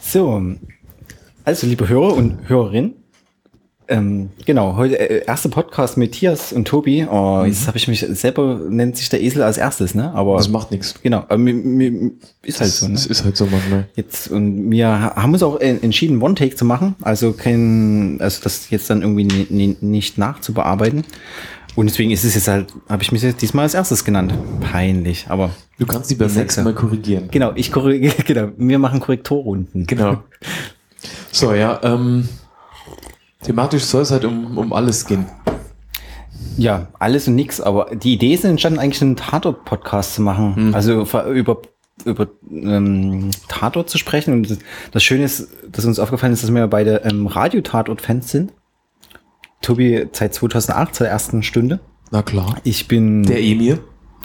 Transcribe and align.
So, 0.00 0.42
also 1.44 1.66
liebe 1.66 1.88
Hörer 1.88 2.14
und 2.14 2.48
Hörerinnen, 2.48 2.94
ähm, 3.88 4.30
genau, 4.46 4.76
heute 4.76 4.98
äh, 4.98 5.24
erster 5.26 5.48
Podcast 5.48 5.96
mit 5.96 6.12
Matthias 6.12 6.52
und 6.52 6.66
Tobi. 6.68 7.04
Oh, 7.10 7.42
jetzt 7.44 7.66
habe 7.66 7.76
ich 7.76 7.88
mich 7.88 8.00
selber, 8.00 8.60
nennt 8.68 8.96
sich 8.96 9.08
der 9.08 9.20
Esel 9.22 9.42
als 9.42 9.58
erstes, 9.58 9.94
ne? 9.94 10.12
Aber 10.14 10.36
Das 10.36 10.48
macht 10.48 10.70
nichts. 10.70 10.94
genau, 11.02 11.18
aber 11.18 11.36
mir, 11.38 11.52
mir, 11.54 12.12
ist 12.42 12.60
halt 12.60 12.70
so, 12.70 12.86
ne? 12.86 12.94
Das 12.94 13.06
ist 13.06 13.24
halt 13.24 13.36
so 13.36 13.46
manchmal. 13.46 13.88
Jetzt 13.96 14.28
und 14.28 14.70
wir 14.70 14.86
ha- 14.88 15.16
haben 15.16 15.32
uns 15.32 15.42
auch 15.42 15.60
äh, 15.60 15.76
entschieden, 15.82 16.22
One 16.22 16.34
Take 16.36 16.54
zu 16.56 16.64
machen, 16.64 16.94
also 17.02 17.32
kein, 17.32 18.18
also 18.20 18.40
das 18.44 18.70
jetzt 18.70 18.88
dann 18.88 19.02
irgendwie 19.02 19.24
ni- 19.24 19.46
ni- 19.50 19.76
nicht 19.80 20.16
nachzubearbeiten. 20.16 21.02
Und 21.74 21.86
deswegen 21.88 22.10
ist 22.10 22.22
es 22.24 22.34
jetzt 22.34 22.48
halt, 22.48 22.72
habe 22.88 23.02
ich 23.02 23.12
mich 23.12 23.22
jetzt 23.22 23.40
diesmal 23.40 23.62
als 23.64 23.74
erstes 23.74 24.04
genannt. 24.04 24.34
Peinlich, 24.60 25.26
aber 25.28 25.50
Du 25.78 25.86
kannst 25.86 26.10
die 26.10 26.14
beim 26.14 26.32
nächsten 26.32 26.64
Mal 26.64 26.74
korrigieren. 26.74 27.28
genau, 27.30 27.52
ich 27.54 27.72
korrigiere, 27.72 28.14
genau, 28.26 28.48
wir 28.56 28.78
machen 28.78 29.00
Korrekturrunden. 29.00 29.86
Genau. 29.86 30.18
So, 31.32 31.52
ja, 31.54 31.80
ähm, 31.82 32.28
thematisch 33.42 33.82
soll 33.84 34.02
es 34.02 34.10
halt 34.10 34.24
um, 34.24 34.56
um 34.58 34.72
alles 34.72 35.04
gehen. 35.06 35.26
Ja, 36.58 36.88
alles 36.98 37.26
und 37.26 37.34
nix, 37.34 37.60
aber 37.60 37.90
die 37.96 38.12
Idee 38.12 38.34
ist 38.34 38.44
entstanden, 38.44 38.78
eigentlich 38.78 39.00
einen 39.02 39.16
Tatort-Podcast 39.16 40.14
zu 40.14 40.22
machen. 40.22 40.74
Also 40.74 41.04
ver- 41.06 41.26
über, 41.26 41.62
über 42.04 42.28
ähm, 42.50 43.30
Tatort 43.48 43.88
zu 43.88 43.96
sprechen. 43.98 44.34
Und 44.34 44.50
das, 44.50 44.58
das 44.92 45.02
Schöne 45.02 45.24
ist, 45.24 45.48
dass 45.72 45.84
uns 45.86 45.98
aufgefallen 45.98 46.34
ist, 46.34 46.42
dass 46.44 46.52
wir 46.54 46.66
beide 46.68 46.98
ähm, 47.04 47.26
Radio-Tatort-Fans 47.26 48.30
sind. 48.30 48.52
Tobi 49.62 50.06
seit 50.12 50.34
2008, 50.34 50.94
zur 50.94 51.08
ersten 51.08 51.42
Stunde. 51.42 51.80
Na 52.10 52.22
klar. 52.22 52.56
Ich 52.64 52.88
bin 52.88 53.22
Der 53.22 53.40
Emir. 53.40 53.78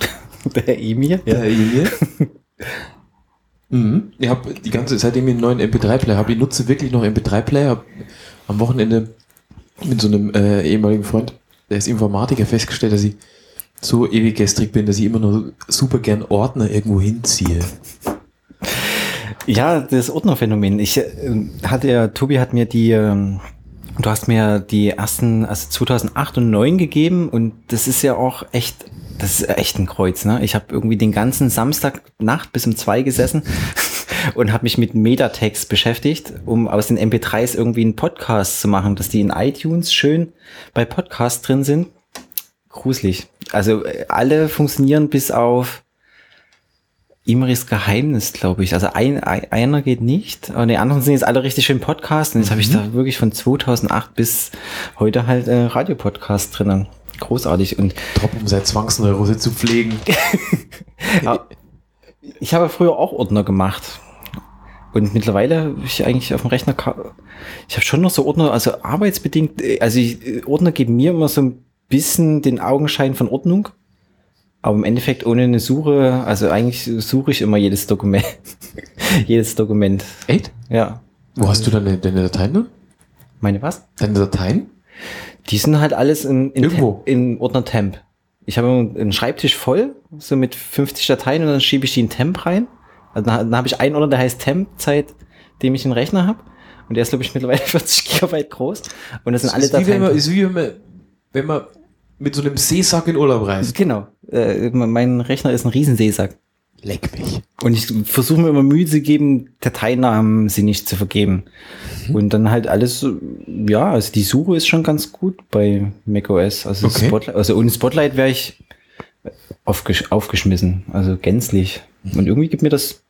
der 0.56 0.80
Emir. 0.80 1.22
Ja. 1.26 1.36
Der 1.36 1.46
Emir. 1.46 1.90
mhm. 3.70 4.12
Ich 4.20 4.28
habe 4.28 4.54
die 4.54 4.70
ganze, 4.70 5.00
seitdem 5.00 5.28
ich 5.28 5.34
einen 5.36 5.42
neuen 5.42 5.62
MP3-Player 5.62 6.18
habe, 6.18 6.34
ich 6.34 6.38
nutze 6.38 6.68
wirklich 6.68 6.92
noch 6.92 7.04
MP3-Player. 7.04 7.70
Hab 7.70 7.86
am 8.48 8.60
Wochenende 8.60 9.16
mit 9.86 10.02
so 10.02 10.08
einem 10.08 10.34
äh, 10.34 10.64
ehemaligen 10.64 11.04
Freund, 11.04 11.34
der 11.70 11.78
ist 11.78 11.88
Informatiker, 11.88 12.46
festgestellt, 12.46 12.94
dass 12.94 13.04
ich 13.04 13.16
so 13.82 14.10
ewig 14.10 14.36
gestrig 14.36 14.72
bin, 14.72 14.86
dass 14.86 14.98
ich 14.98 15.06
immer 15.06 15.20
nur 15.20 15.54
super 15.68 16.00
gern 16.00 16.24
Ordner 16.24 16.70
irgendwo 16.70 17.00
hinziehe. 17.00 17.60
Ja, 19.46 19.80
das 19.80 20.10
Ordnerphänomen. 20.10 20.80
Ich 20.80 20.98
äh, 20.98 21.06
hatte 21.64 21.88
ja, 21.88 22.08
Tobi 22.10 22.40
hat 22.40 22.54
mir 22.54 22.66
die, 22.66 22.92
ähm, 22.92 23.40
du 24.00 24.10
hast 24.10 24.28
mir 24.28 24.60
die 24.60 24.90
ersten, 24.90 25.46
also 25.46 25.70
2008 25.70 26.38
und 26.38 26.52
2009 26.52 26.78
gegeben 26.78 27.30
und 27.30 27.54
das 27.68 27.88
ist 27.88 28.02
ja 28.02 28.16
auch 28.16 28.46
echt, 28.52 28.86
das 29.18 29.40
ist 29.40 29.50
echt 29.50 29.80
ein 29.80 29.86
Kreuz, 29.86 30.26
ne? 30.26 30.44
Ich 30.44 30.56
habe 30.56 30.66
irgendwie 30.70 30.98
den 30.98 31.12
ganzen 31.12 31.50
Samstagnacht 31.50 32.52
bis 32.52 32.68
um 32.68 32.76
zwei 32.76 33.02
gesessen 33.02 33.44
und 34.36 34.52
habe 34.52 34.64
mich 34.64 34.78
mit 34.78 34.94
Metatext 34.94 35.70
beschäftigt, 35.70 36.34
um 36.46 36.68
aus 36.68 36.88
den 36.88 37.00
MP3s 37.00 37.56
irgendwie 37.56 37.82
einen 37.82 37.96
Podcast 37.96 38.62
zu 38.62 38.68
machen, 38.68 38.96
dass 38.96 39.10
die 39.10 39.22
in 39.22 39.30
iTunes 39.30 39.94
schön 39.94 40.34
bei 40.74 40.86
Podcast 40.86 41.48
drin 41.48 41.64
sind. 41.64 41.88
Gruselig. 42.70 43.28
Also 43.52 43.86
äh, 43.86 44.06
alle 44.10 44.50
funktionieren 44.50 45.10
bis 45.10 45.32
auf 45.32 45.84
Imris 47.28 47.68
Geheimnis, 47.68 48.32
glaube 48.32 48.64
ich. 48.64 48.74
Also 48.74 48.88
ein, 48.94 49.22
ein, 49.22 49.52
einer 49.52 49.82
geht 49.82 50.02
nicht, 50.02 50.50
aber 50.52 50.66
die 50.66 50.78
anderen 50.78 51.02
sind 51.02 51.14
jetzt 51.14 51.26
alle 51.26 51.44
richtig 51.44 51.66
schön 51.66 51.82
Podcast. 51.82 52.36
Und 52.36 52.42
jetzt 52.42 52.52
habe 52.52 52.62
ich 52.62 52.72
da 52.72 52.94
wirklich 52.94 53.18
von 53.18 53.32
2008 53.32 54.16
bis 54.16 54.52
heute 54.98 55.28
halt 55.28 55.48
äh, 55.48 55.66
Radiopodcast 55.66 56.58
drinnen. 56.58 56.88
Großartig. 57.20 57.78
Und 57.80 57.96
Top, 58.16 58.32
um 58.40 58.48
seit 58.48 58.66
Zwangsneurose 58.66 59.38
zu 59.38 59.52
pflegen. 59.52 60.00
ich 62.40 62.54
habe 62.54 62.70
früher 62.70 62.98
auch 62.98 63.12
Ordner 63.12 63.44
gemacht. 63.44 64.00
Und 64.94 65.14
mittlerweile 65.14 65.60
habe 65.60 65.82
ich 65.86 66.06
eigentlich 66.06 66.34
auf 66.34 66.42
dem 66.42 66.48
Rechner, 66.48 66.76
ich 67.68 67.76
habe 67.76 67.86
schon 67.86 68.02
noch 68.02 68.10
so 68.10 68.26
Ordner, 68.26 68.52
also 68.52 68.82
arbeitsbedingt, 68.82 69.62
äh, 69.62 69.80
also 69.82 70.00
ich, 70.00 70.26
äh, 70.26 70.44
Ordner 70.46 70.72
geben 70.72 70.96
mir 70.96 71.12
immer 71.12 71.28
so 71.28 71.42
ein 71.42 71.66
bisschen 71.90 72.42
den 72.42 72.62
Augenschein 72.62 73.16
von 73.16 73.28
Ordnung. 73.28 73.70
Aber 74.68 74.76
im 74.76 74.84
Endeffekt 74.84 75.26
ohne 75.26 75.44
eine 75.44 75.62
Suche, 75.62 76.24
also 76.26 76.50
eigentlich 76.50 76.92
suche 76.98 77.32
ich 77.32 77.42
immer 77.42 77.56
jedes 77.56 77.88
Dokument. 77.88 78.26
jedes 79.26 79.56
Dokument. 79.56 80.04
Echt? 80.28 80.52
Ja. 80.70 81.00
Wo 81.36 81.48
hast 81.48 81.66
du 81.66 81.72
deine, 81.72 81.98
deine 81.98 82.24
Dateien 82.24 82.52
nun? 82.52 82.66
Meine 83.40 83.62
was? 83.62 83.88
Deine 83.98 84.16
Dateien? 84.16 84.70
Die 85.48 85.58
sind 85.58 85.80
halt 85.80 85.94
alles 85.94 86.26
in, 86.26 86.52
in, 86.52 86.66
Irgendwo? 86.66 87.02
in 87.06 87.40
Ordner 87.40 87.64
Temp. 87.64 88.02
Ich 88.46 88.58
habe 88.58 88.68
einen 88.68 89.14
Schreibtisch 89.14 89.56
voll, 89.56 89.96
so 90.18 90.36
mit 90.36 90.54
50 90.54 91.08
Dateien 91.08 91.44
und 91.44 91.48
dann 91.48 91.62
schiebe 91.62 91.86
ich 91.86 91.94
die 91.94 92.02
in 92.02 92.10
Temp 92.10 92.46
rein. 92.46 92.68
Also 93.14 93.26
dann, 93.26 93.50
dann 93.50 93.56
habe 93.56 93.70
ich 93.70 93.80
einen 93.80 93.96
Ordner, 93.96 94.10
der 94.10 94.20
heißt 94.20 94.42
Temp, 94.42 94.68
seitdem 94.76 95.76
ich 95.76 95.86
einen 95.86 95.94
Rechner 95.94 96.28
habe. 96.28 96.40
Und 96.90 96.96
der 96.96 97.04
ist, 97.04 97.12
glaube 97.12 97.24
ich, 97.24 97.34
mittlerweile 97.34 97.60
40 97.60 98.04
Gigabyte 98.04 98.50
groß. 98.50 98.82
Und 99.24 99.32
das 99.32 99.44
sind 99.44 99.54
alle 99.54 99.64
ist 99.64 99.72
wie 99.72 99.78
wenn 99.78 99.86
Dateien. 99.86 100.02
man, 100.02 100.12
ist 100.14 100.30
wie 100.30 100.44
wenn 100.44 100.52
man, 100.52 100.72
wenn 101.32 101.46
man 101.46 101.62
mit 102.20 102.36
so 102.36 102.42
einem 102.42 102.58
Seesack 102.58 103.08
in 103.08 103.16
Urlaub 103.16 103.48
reist. 103.48 103.74
genau. 103.74 104.08
Äh, 104.32 104.70
mein 104.72 105.22
Rechner 105.22 105.52
ist 105.52 105.66
ein 105.66 105.70
Riesenseesack. 105.72 106.38
Leck 106.84 107.18
mich. 107.18 107.42
Und 107.64 107.74
ich 107.74 107.88
versuche 108.08 108.40
mir 108.40 108.50
immer 108.50 108.64
Mühe 108.64 108.86
zu 108.86 109.02
geben, 109.02 109.50
Dateinamen 109.62 110.48
sie 110.48 110.62
nicht 110.62 110.88
zu 110.88 110.96
vergeben. 110.96 111.44
Und 112.14 112.30
dann 112.30 112.52
halt 112.52 112.68
alles, 112.68 113.06
ja, 113.48 113.92
also 113.92 114.12
die 114.12 114.24
Suche 114.24 114.56
ist 114.56 114.68
schon 114.68 114.84
ganz 114.84 115.12
gut 115.12 115.40
bei 115.50 115.92
macOS. 116.06 116.68
Also, 116.68 116.88
Okay. 116.88 117.08
Spotlight, 117.08 117.36
also 117.36 117.58
ohne 117.58 117.72
Spotlight 117.72 118.16
wäre 118.16 118.30
ich 118.30 118.64
aufgesch 119.66 120.12
aufgeschmissen, 120.12 120.86
also 120.94 121.18
gänzlich. 121.18 121.82
Und 122.16 122.28
irgendwie 122.28 122.48
gibt 122.48 122.62
mir 122.62 122.70
das, 122.70 123.04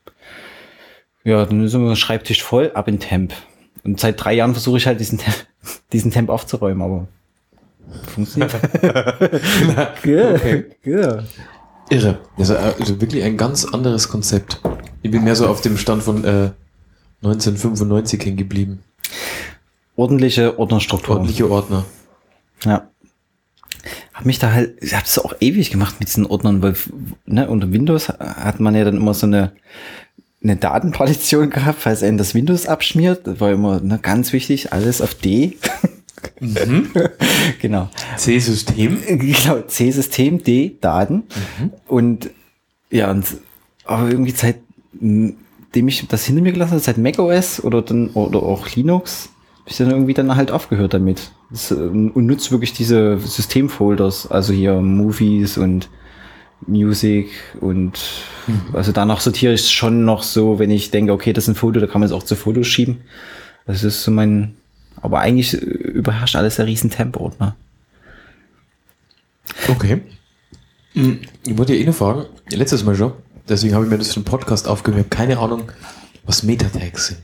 ja, 1.24 1.46
dann 1.46 1.64
ist 1.64 1.74
immer 1.74 1.96
Schreibtisch 1.96 2.42
voll, 2.42 2.72
ab 2.74 2.88
in 2.88 3.00
Temp. 3.00 3.34
Und 3.84 4.00
seit 4.00 4.24
drei 4.24 4.34
Jahren 4.34 4.54
versuche 4.54 4.78
ich 4.78 4.88
halt 4.88 5.00
diesen 5.00 5.20
Temp, 5.20 5.36
diesen 5.94 6.12
Temp 6.12 6.30
aufzuräumen, 6.30 6.82
aber 6.82 7.08
funktioniert. 8.14 8.54
ja, 10.04 10.36
ja. 10.84 11.24
Irre. 11.90 12.20
Das 12.38 12.50
ist 12.50 12.56
also 12.56 13.02
wirklich 13.02 13.24
ein 13.24 13.38
ganz 13.38 13.66
anderes 13.66 14.10
Konzept. 14.10 14.60
Ich 15.04 15.12
bin 15.12 15.24
mehr 15.24 15.36
so 15.36 15.48
auf 15.48 15.62
dem 15.62 15.78
Stand 15.78 16.04
von 16.04 16.24
äh, 16.24 16.52
1995 17.24 18.26
hängen 18.26 18.38
geblieben. 18.38 18.84
Ordentliche 19.96 20.60
Ordnerstruktur. 20.60 21.16
Ordentliche 21.16 21.50
Ordner. 21.50 21.86
Ja. 22.66 22.90
Hab 24.14 24.26
mich 24.26 24.40
da 24.40 24.52
halt, 24.52 24.78
ich 24.82 24.94
habe 24.94 25.04
das 25.04 25.20
auch 25.20 25.34
ewig 25.40 25.72
gemacht 25.72 25.96
mit 26.00 26.10
diesen 26.10 26.26
Ordnern, 26.26 26.62
weil 26.62 26.76
ne, 27.26 27.48
unter 27.50 27.72
Windows 27.72 28.10
hat 28.10 28.60
man 28.60 28.76
ja 28.76 28.84
dann 28.84 28.98
immer 28.98 29.14
so 29.14 29.28
eine, 29.28 29.54
eine 30.44 30.58
Datenpartition 30.58 31.50
gehabt, 31.50 31.80
falls 31.80 32.04
einen 32.04 32.18
das 32.18 32.36
Windows 32.36 32.68
abschmiert. 32.68 33.26
Das 33.26 33.40
war 33.40 33.52
immer 33.52 33.80
ne, 33.80 34.00
ganz 34.02 34.34
wichtig, 34.34 34.74
alles 34.74 35.02
auf 35.02 35.16
D. 35.16 35.58
genau. 37.62 37.90
C-System. 38.18 39.00
Genau, 39.20 39.62
C-System, 39.62 40.44
D, 40.44 40.78
Daten. 40.82 41.24
Und 41.88 42.30
ja, 42.90 43.12
und 43.12 43.26
aber 43.86 44.10
irgendwie 44.10 44.32
seitdem 44.32 45.88
ich 45.88 46.08
das 46.08 46.26
hinter 46.26 46.42
mir 46.42 46.52
gelassen 46.52 46.72
habe, 46.72 46.82
seit 46.82 46.98
macOS 46.98 47.64
oder 47.64 47.82
dann 47.82 48.10
oder 48.10 48.44
auch 48.44 48.68
Linux, 48.76 49.30
habe 49.60 49.70
ich 49.70 49.78
dann 49.78 49.92
irgendwie 49.92 50.14
dann 50.14 50.36
halt 50.36 50.52
aufgehört 50.52 50.94
damit. 50.94 51.32
Das, 51.50 51.72
äh, 51.72 51.76
und 51.76 52.16
nutze 52.16 52.52
wirklich 52.52 52.74
diese 52.74 53.18
Systemfolders, 53.20 54.30
also 54.30 54.54
hier 54.54 54.76
Movies 54.82 55.58
und 55.58 55.90
Music 56.66 57.30
und 57.62 58.00
also 58.74 58.92
danach 58.92 59.20
sortiere 59.20 59.54
ich 59.54 59.70
schon 59.70 60.06
noch 60.06 60.24
so, 60.24 60.58
wenn 60.58 60.72
ich 60.72 60.90
denke, 60.90 61.14
okay, 61.14 61.34
das 61.34 61.46
ist 61.46 61.50
ein 61.50 61.56
Foto, 61.56 61.80
da 61.80 61.88
kann 61.88 62.02
man 62.02 62.08
es 62.08 62.14
auch 62.14 62.24
zu 62.24 62.36
Fotos 62.36 62.68
schieben. 62.68 63.02
Das 63.66 63.84
ist 63.84 64.04
so 64.04 64.12
mein, 64.12 64.56
aber 65.02 65.20
eigentlich 65.20 65.54
äh, 65.54 65.58
überherrscht 65.58 66.36
alles 66.36 66.56
der 66.58 66.66
riesen 66.68 66.90
Temp-Ordner. 66.90 67.56
Okay. 69.70 70.02
Hm, 70.94 71.20
Ich 71.46 71.58
wollte 71.58 71.74
ja 71.76 71.82
eh 71.82 71.86
noch 71.86 71.96
fragen, 71.96 72.26
letztes 72.52 72.84
Mal 72.84 72.96
schon, 72.96 73.14
deswegen 73.48 73.74
habe 73.76 73.86
ich 73.86 73.92
mir 73.92 73.98
das 73.98 74.10
für 74.14 74.20
den 74.20 74.26
Podcast 74.26 74.68
aufgehört. 74.68 75.00
Ich 75.06 75.06
habe 75.06 75.16
keine 75.16 75.40
Ahnung, 75.40 75.72
was 76.26 76.44
Metatags 76.44 77.08
sind. 77.08 77.20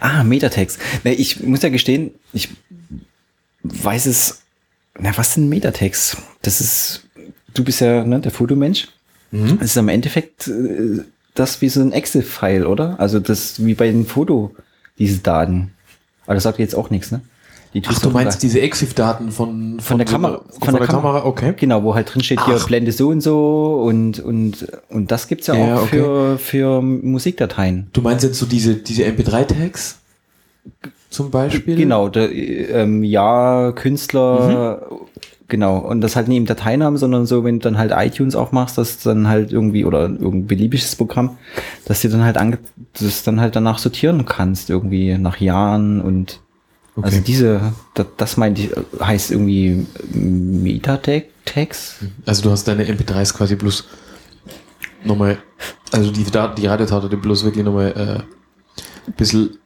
Ah, 0.00 0.24
Metatext. 0.24 0.78
Ne, 1.04 1.12
ich 1.14 1.40
muss 1.42 1.62
ja 1.62 1.68
gestehen, 1.68 2.12
ich 2.32 2.48
weiß 3.62 4.06
es. 4.06 4.42
Na, 4.98 5.16
was 5.16 5.34
sind 5.34 5.48
Metatext? 5.48 6.16
Das 6.42 6.60
ist, 6.60 7.04
du 7.54 7.62
bist 7.64 7.80
ja 7.80 8.04
ne, 8.04 8.20
der 8.20 8.30
Fotomensch. 8.32 8.88
Das 9.32 9.62
ist 9.70 9.76
im 9.76 9.88
Endeffekt 9.88 10.48
äh, 10.48 11.02
das 11.34 11.60
wie 11.60 11.68
so 11.68 11.80
ein 11.80 11.92
Excel-File, 11.92 12.66
oder? 12.66 12.98
Also 12.98 13.20
das 13.20 13.64
wie 13.64 13.74
bei 13.74 13.86
den 13.90 14.04
Foto, 14.06 14.56
diese 14.98 15.18
Daten. 15.18 15.72
Aber 16.30 16.36
das 16.36 16.44
sagt 16.44 16.60
jetzt 16.60 16.76
auch 16.76 16.90
nichts, 16.90 17.10
ne? 17.10 17.22
Die 17.74 17.82
Ach, 17.88 17.98
du 17.98 18.10
meinst 18.10 18.40
diese 18.44 18.60
Exif-Daten 18.60 19.32
von, 19.32 19.80
von 19.80 19.98
der 19.98 20.06
so 20.06 20.12
Kamera, 20.12 20.34
einer- 20.34 20.64
Von, 20.64 20.74
der, 20.76 20.86
Kamera, 20.86 21.24
okay. 21.26 21.54
Genau, 21.56 21.82
wo 21.82 21.92
halt 21.96 22.14
drin 22.14 22.22
steht, 22.22 22.44
hier. 22.46 22.54
Blende 22.68 22.92
so 22.92 23.08
und 23.08 23.20
so 23.20 23.82
und, 23.84 24.20
und, 24.20 24.64
und 24.90 25.10
das 25.10 25.26
gibt's 25.26 25.48
ja, 25.48 25.56
Ja, 25.56 25.76
auch 25.78 25.82
okay. 25.82 25.98
für, 25.98 26.38
für 26.38 26.82
Musikdateien. 26.82 27.88
Du 27.92 28.00
meinst 28.00 28.22
jetzt 28.22 28.38
so 28.38 28.46
diese, 28.46 28.76
diese 28.76 29.02
MP3-Tags 29.06 29.98
zum 31.10 31.32
Beispiel? 31.32 31.74
Genau, 31.74 32.08
der, 32.08 32.30
ähm, 32.32 33.02
ja, 33.02 33.72
Künstler, 33.72 34.82
Genau. 35.50 35.76
Und 35.78 36.00
das 36.00 36.16
halt 36.16 36.28
nicht 36.28 36.38
im 36.38 36.46
Dateinamen, 36.46 36.96
sondern 36.96 37.26
so, 37.26 37.44
wenn 37.44 37.58
du 37.58 37.64
dann 37.64 37.76
halt 37.76 37.92
iTunes 37.94 38.34
aufmachst, 38.34 38.78
dass 38.78 39.00
dann 39.00 39.28
halt 39.28 39.52
irgendwie, 39.52 39.84
oder 39.84 40.02
irgendein 40.02 40.46
beliebiges 40.46 40.96
Programm, 40.96 41.36
dass 41.84 42.00
du 42.00 42.08
dann 42.08 42.24
halt 42.24 42.38
ange 42.38 42.58
das 42.98 43.22
dann 43.22 43.40
halt 43.40 43.54
danach 43.54 43.78
sortieren 43.78 44.24
kannst, 44.24 44.70
irgendwie 44.70 45.18
nach 45.18 45.38
Jahren 45.38 46.00
und 46.00 46.40
Okay. 46.96 47.06
also 47.06 47.20
diese, 47.20 47.72
das, 47.94 48.06
das 48.16 48.36
meinte 48.36 48.62
ich, 48.62 48.70
heißt 49.00 49.30
irgendwie 49.30 49.86
Meta-Tags. 50.12 51.94
Also 52.26 52.42
du 52.42 52.50
hast 52.50 52.66
deine 52.66 52.84
MP3s 52.84 53.32
quasi 53.32 53.54
bloß 53.54 53.86
nochmal, 55.04 55.38
also 55.92 56.10
die, 56.10 56.24
die 56.24 56.66
Radiotatorte 56.66 57.16
bloß 57.16 57.44
wirklich 57.44 57.64
nochmal 57.64 57.92
äh, 57.96 59.08
ein 59.08 59.14
bisschen 59.16 59.59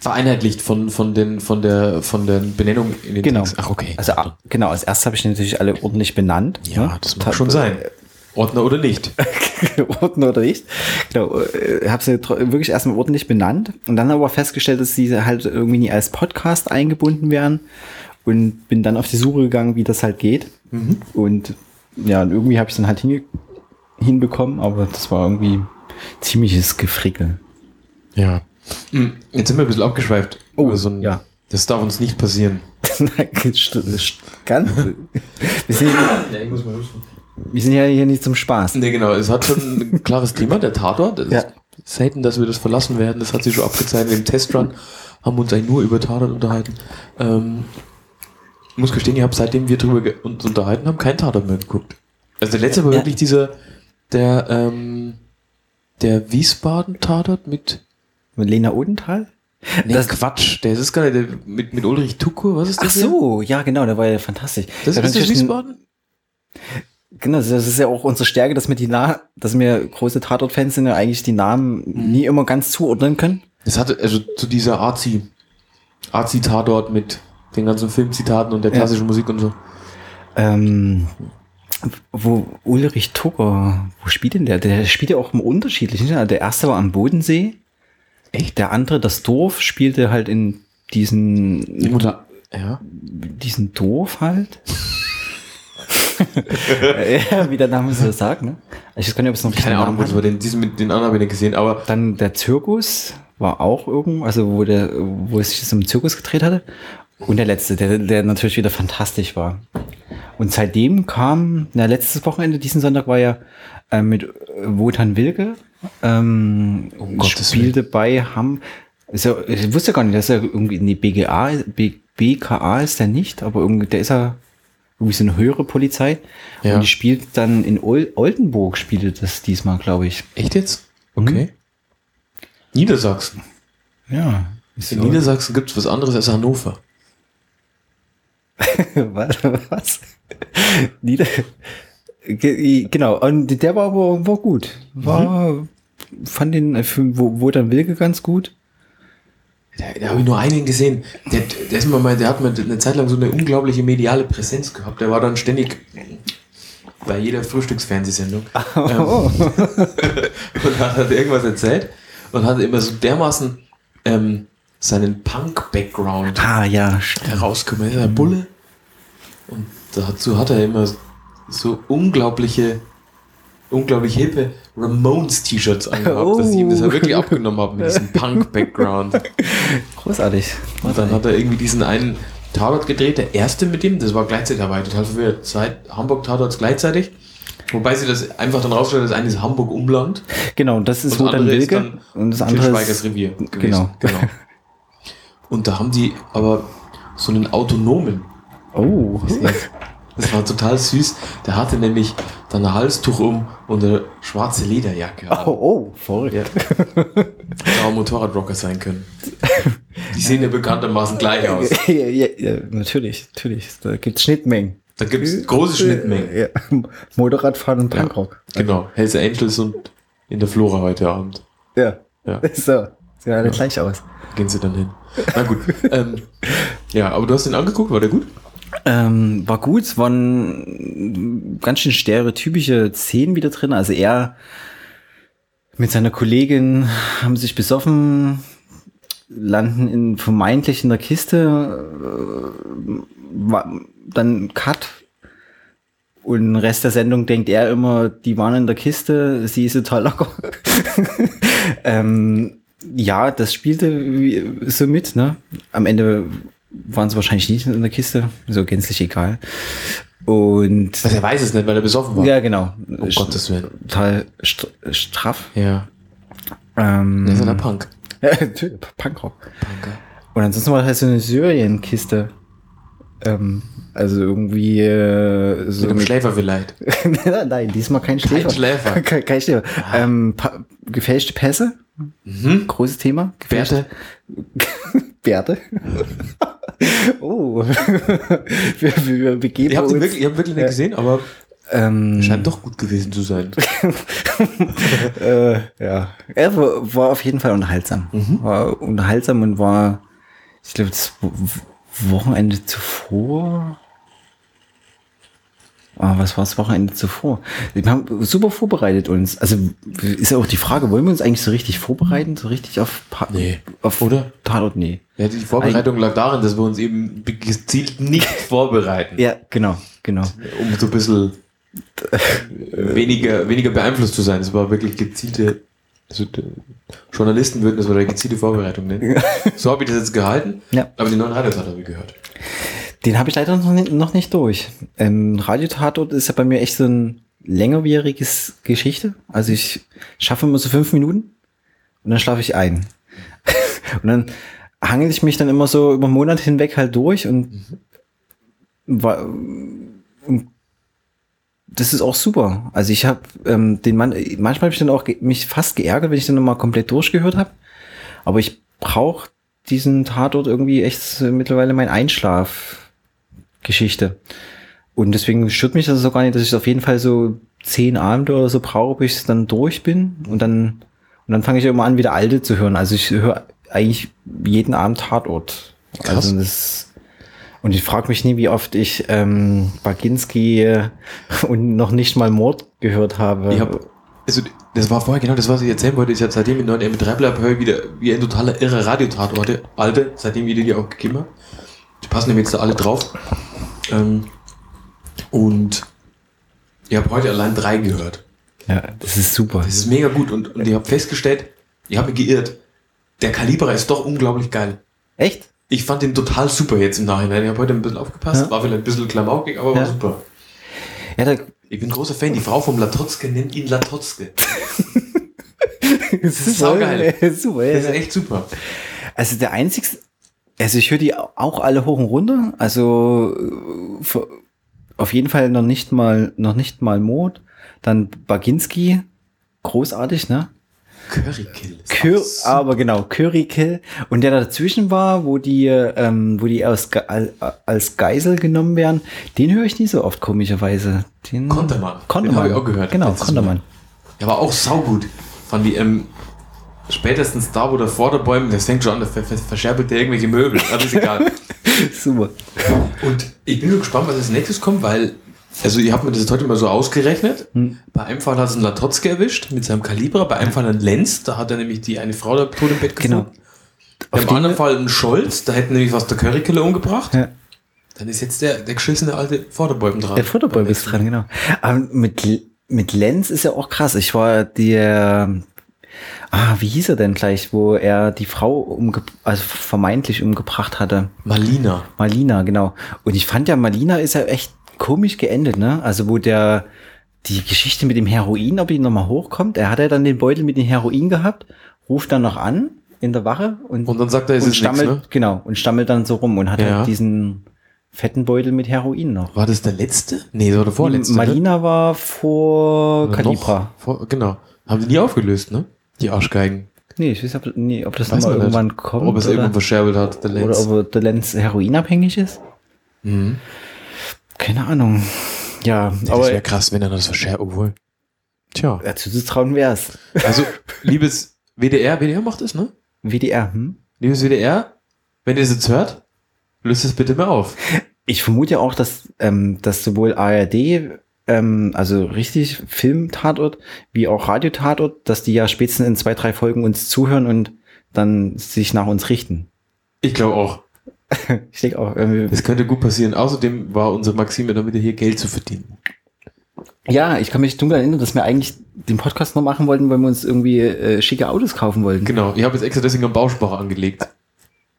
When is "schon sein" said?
7.32-7.76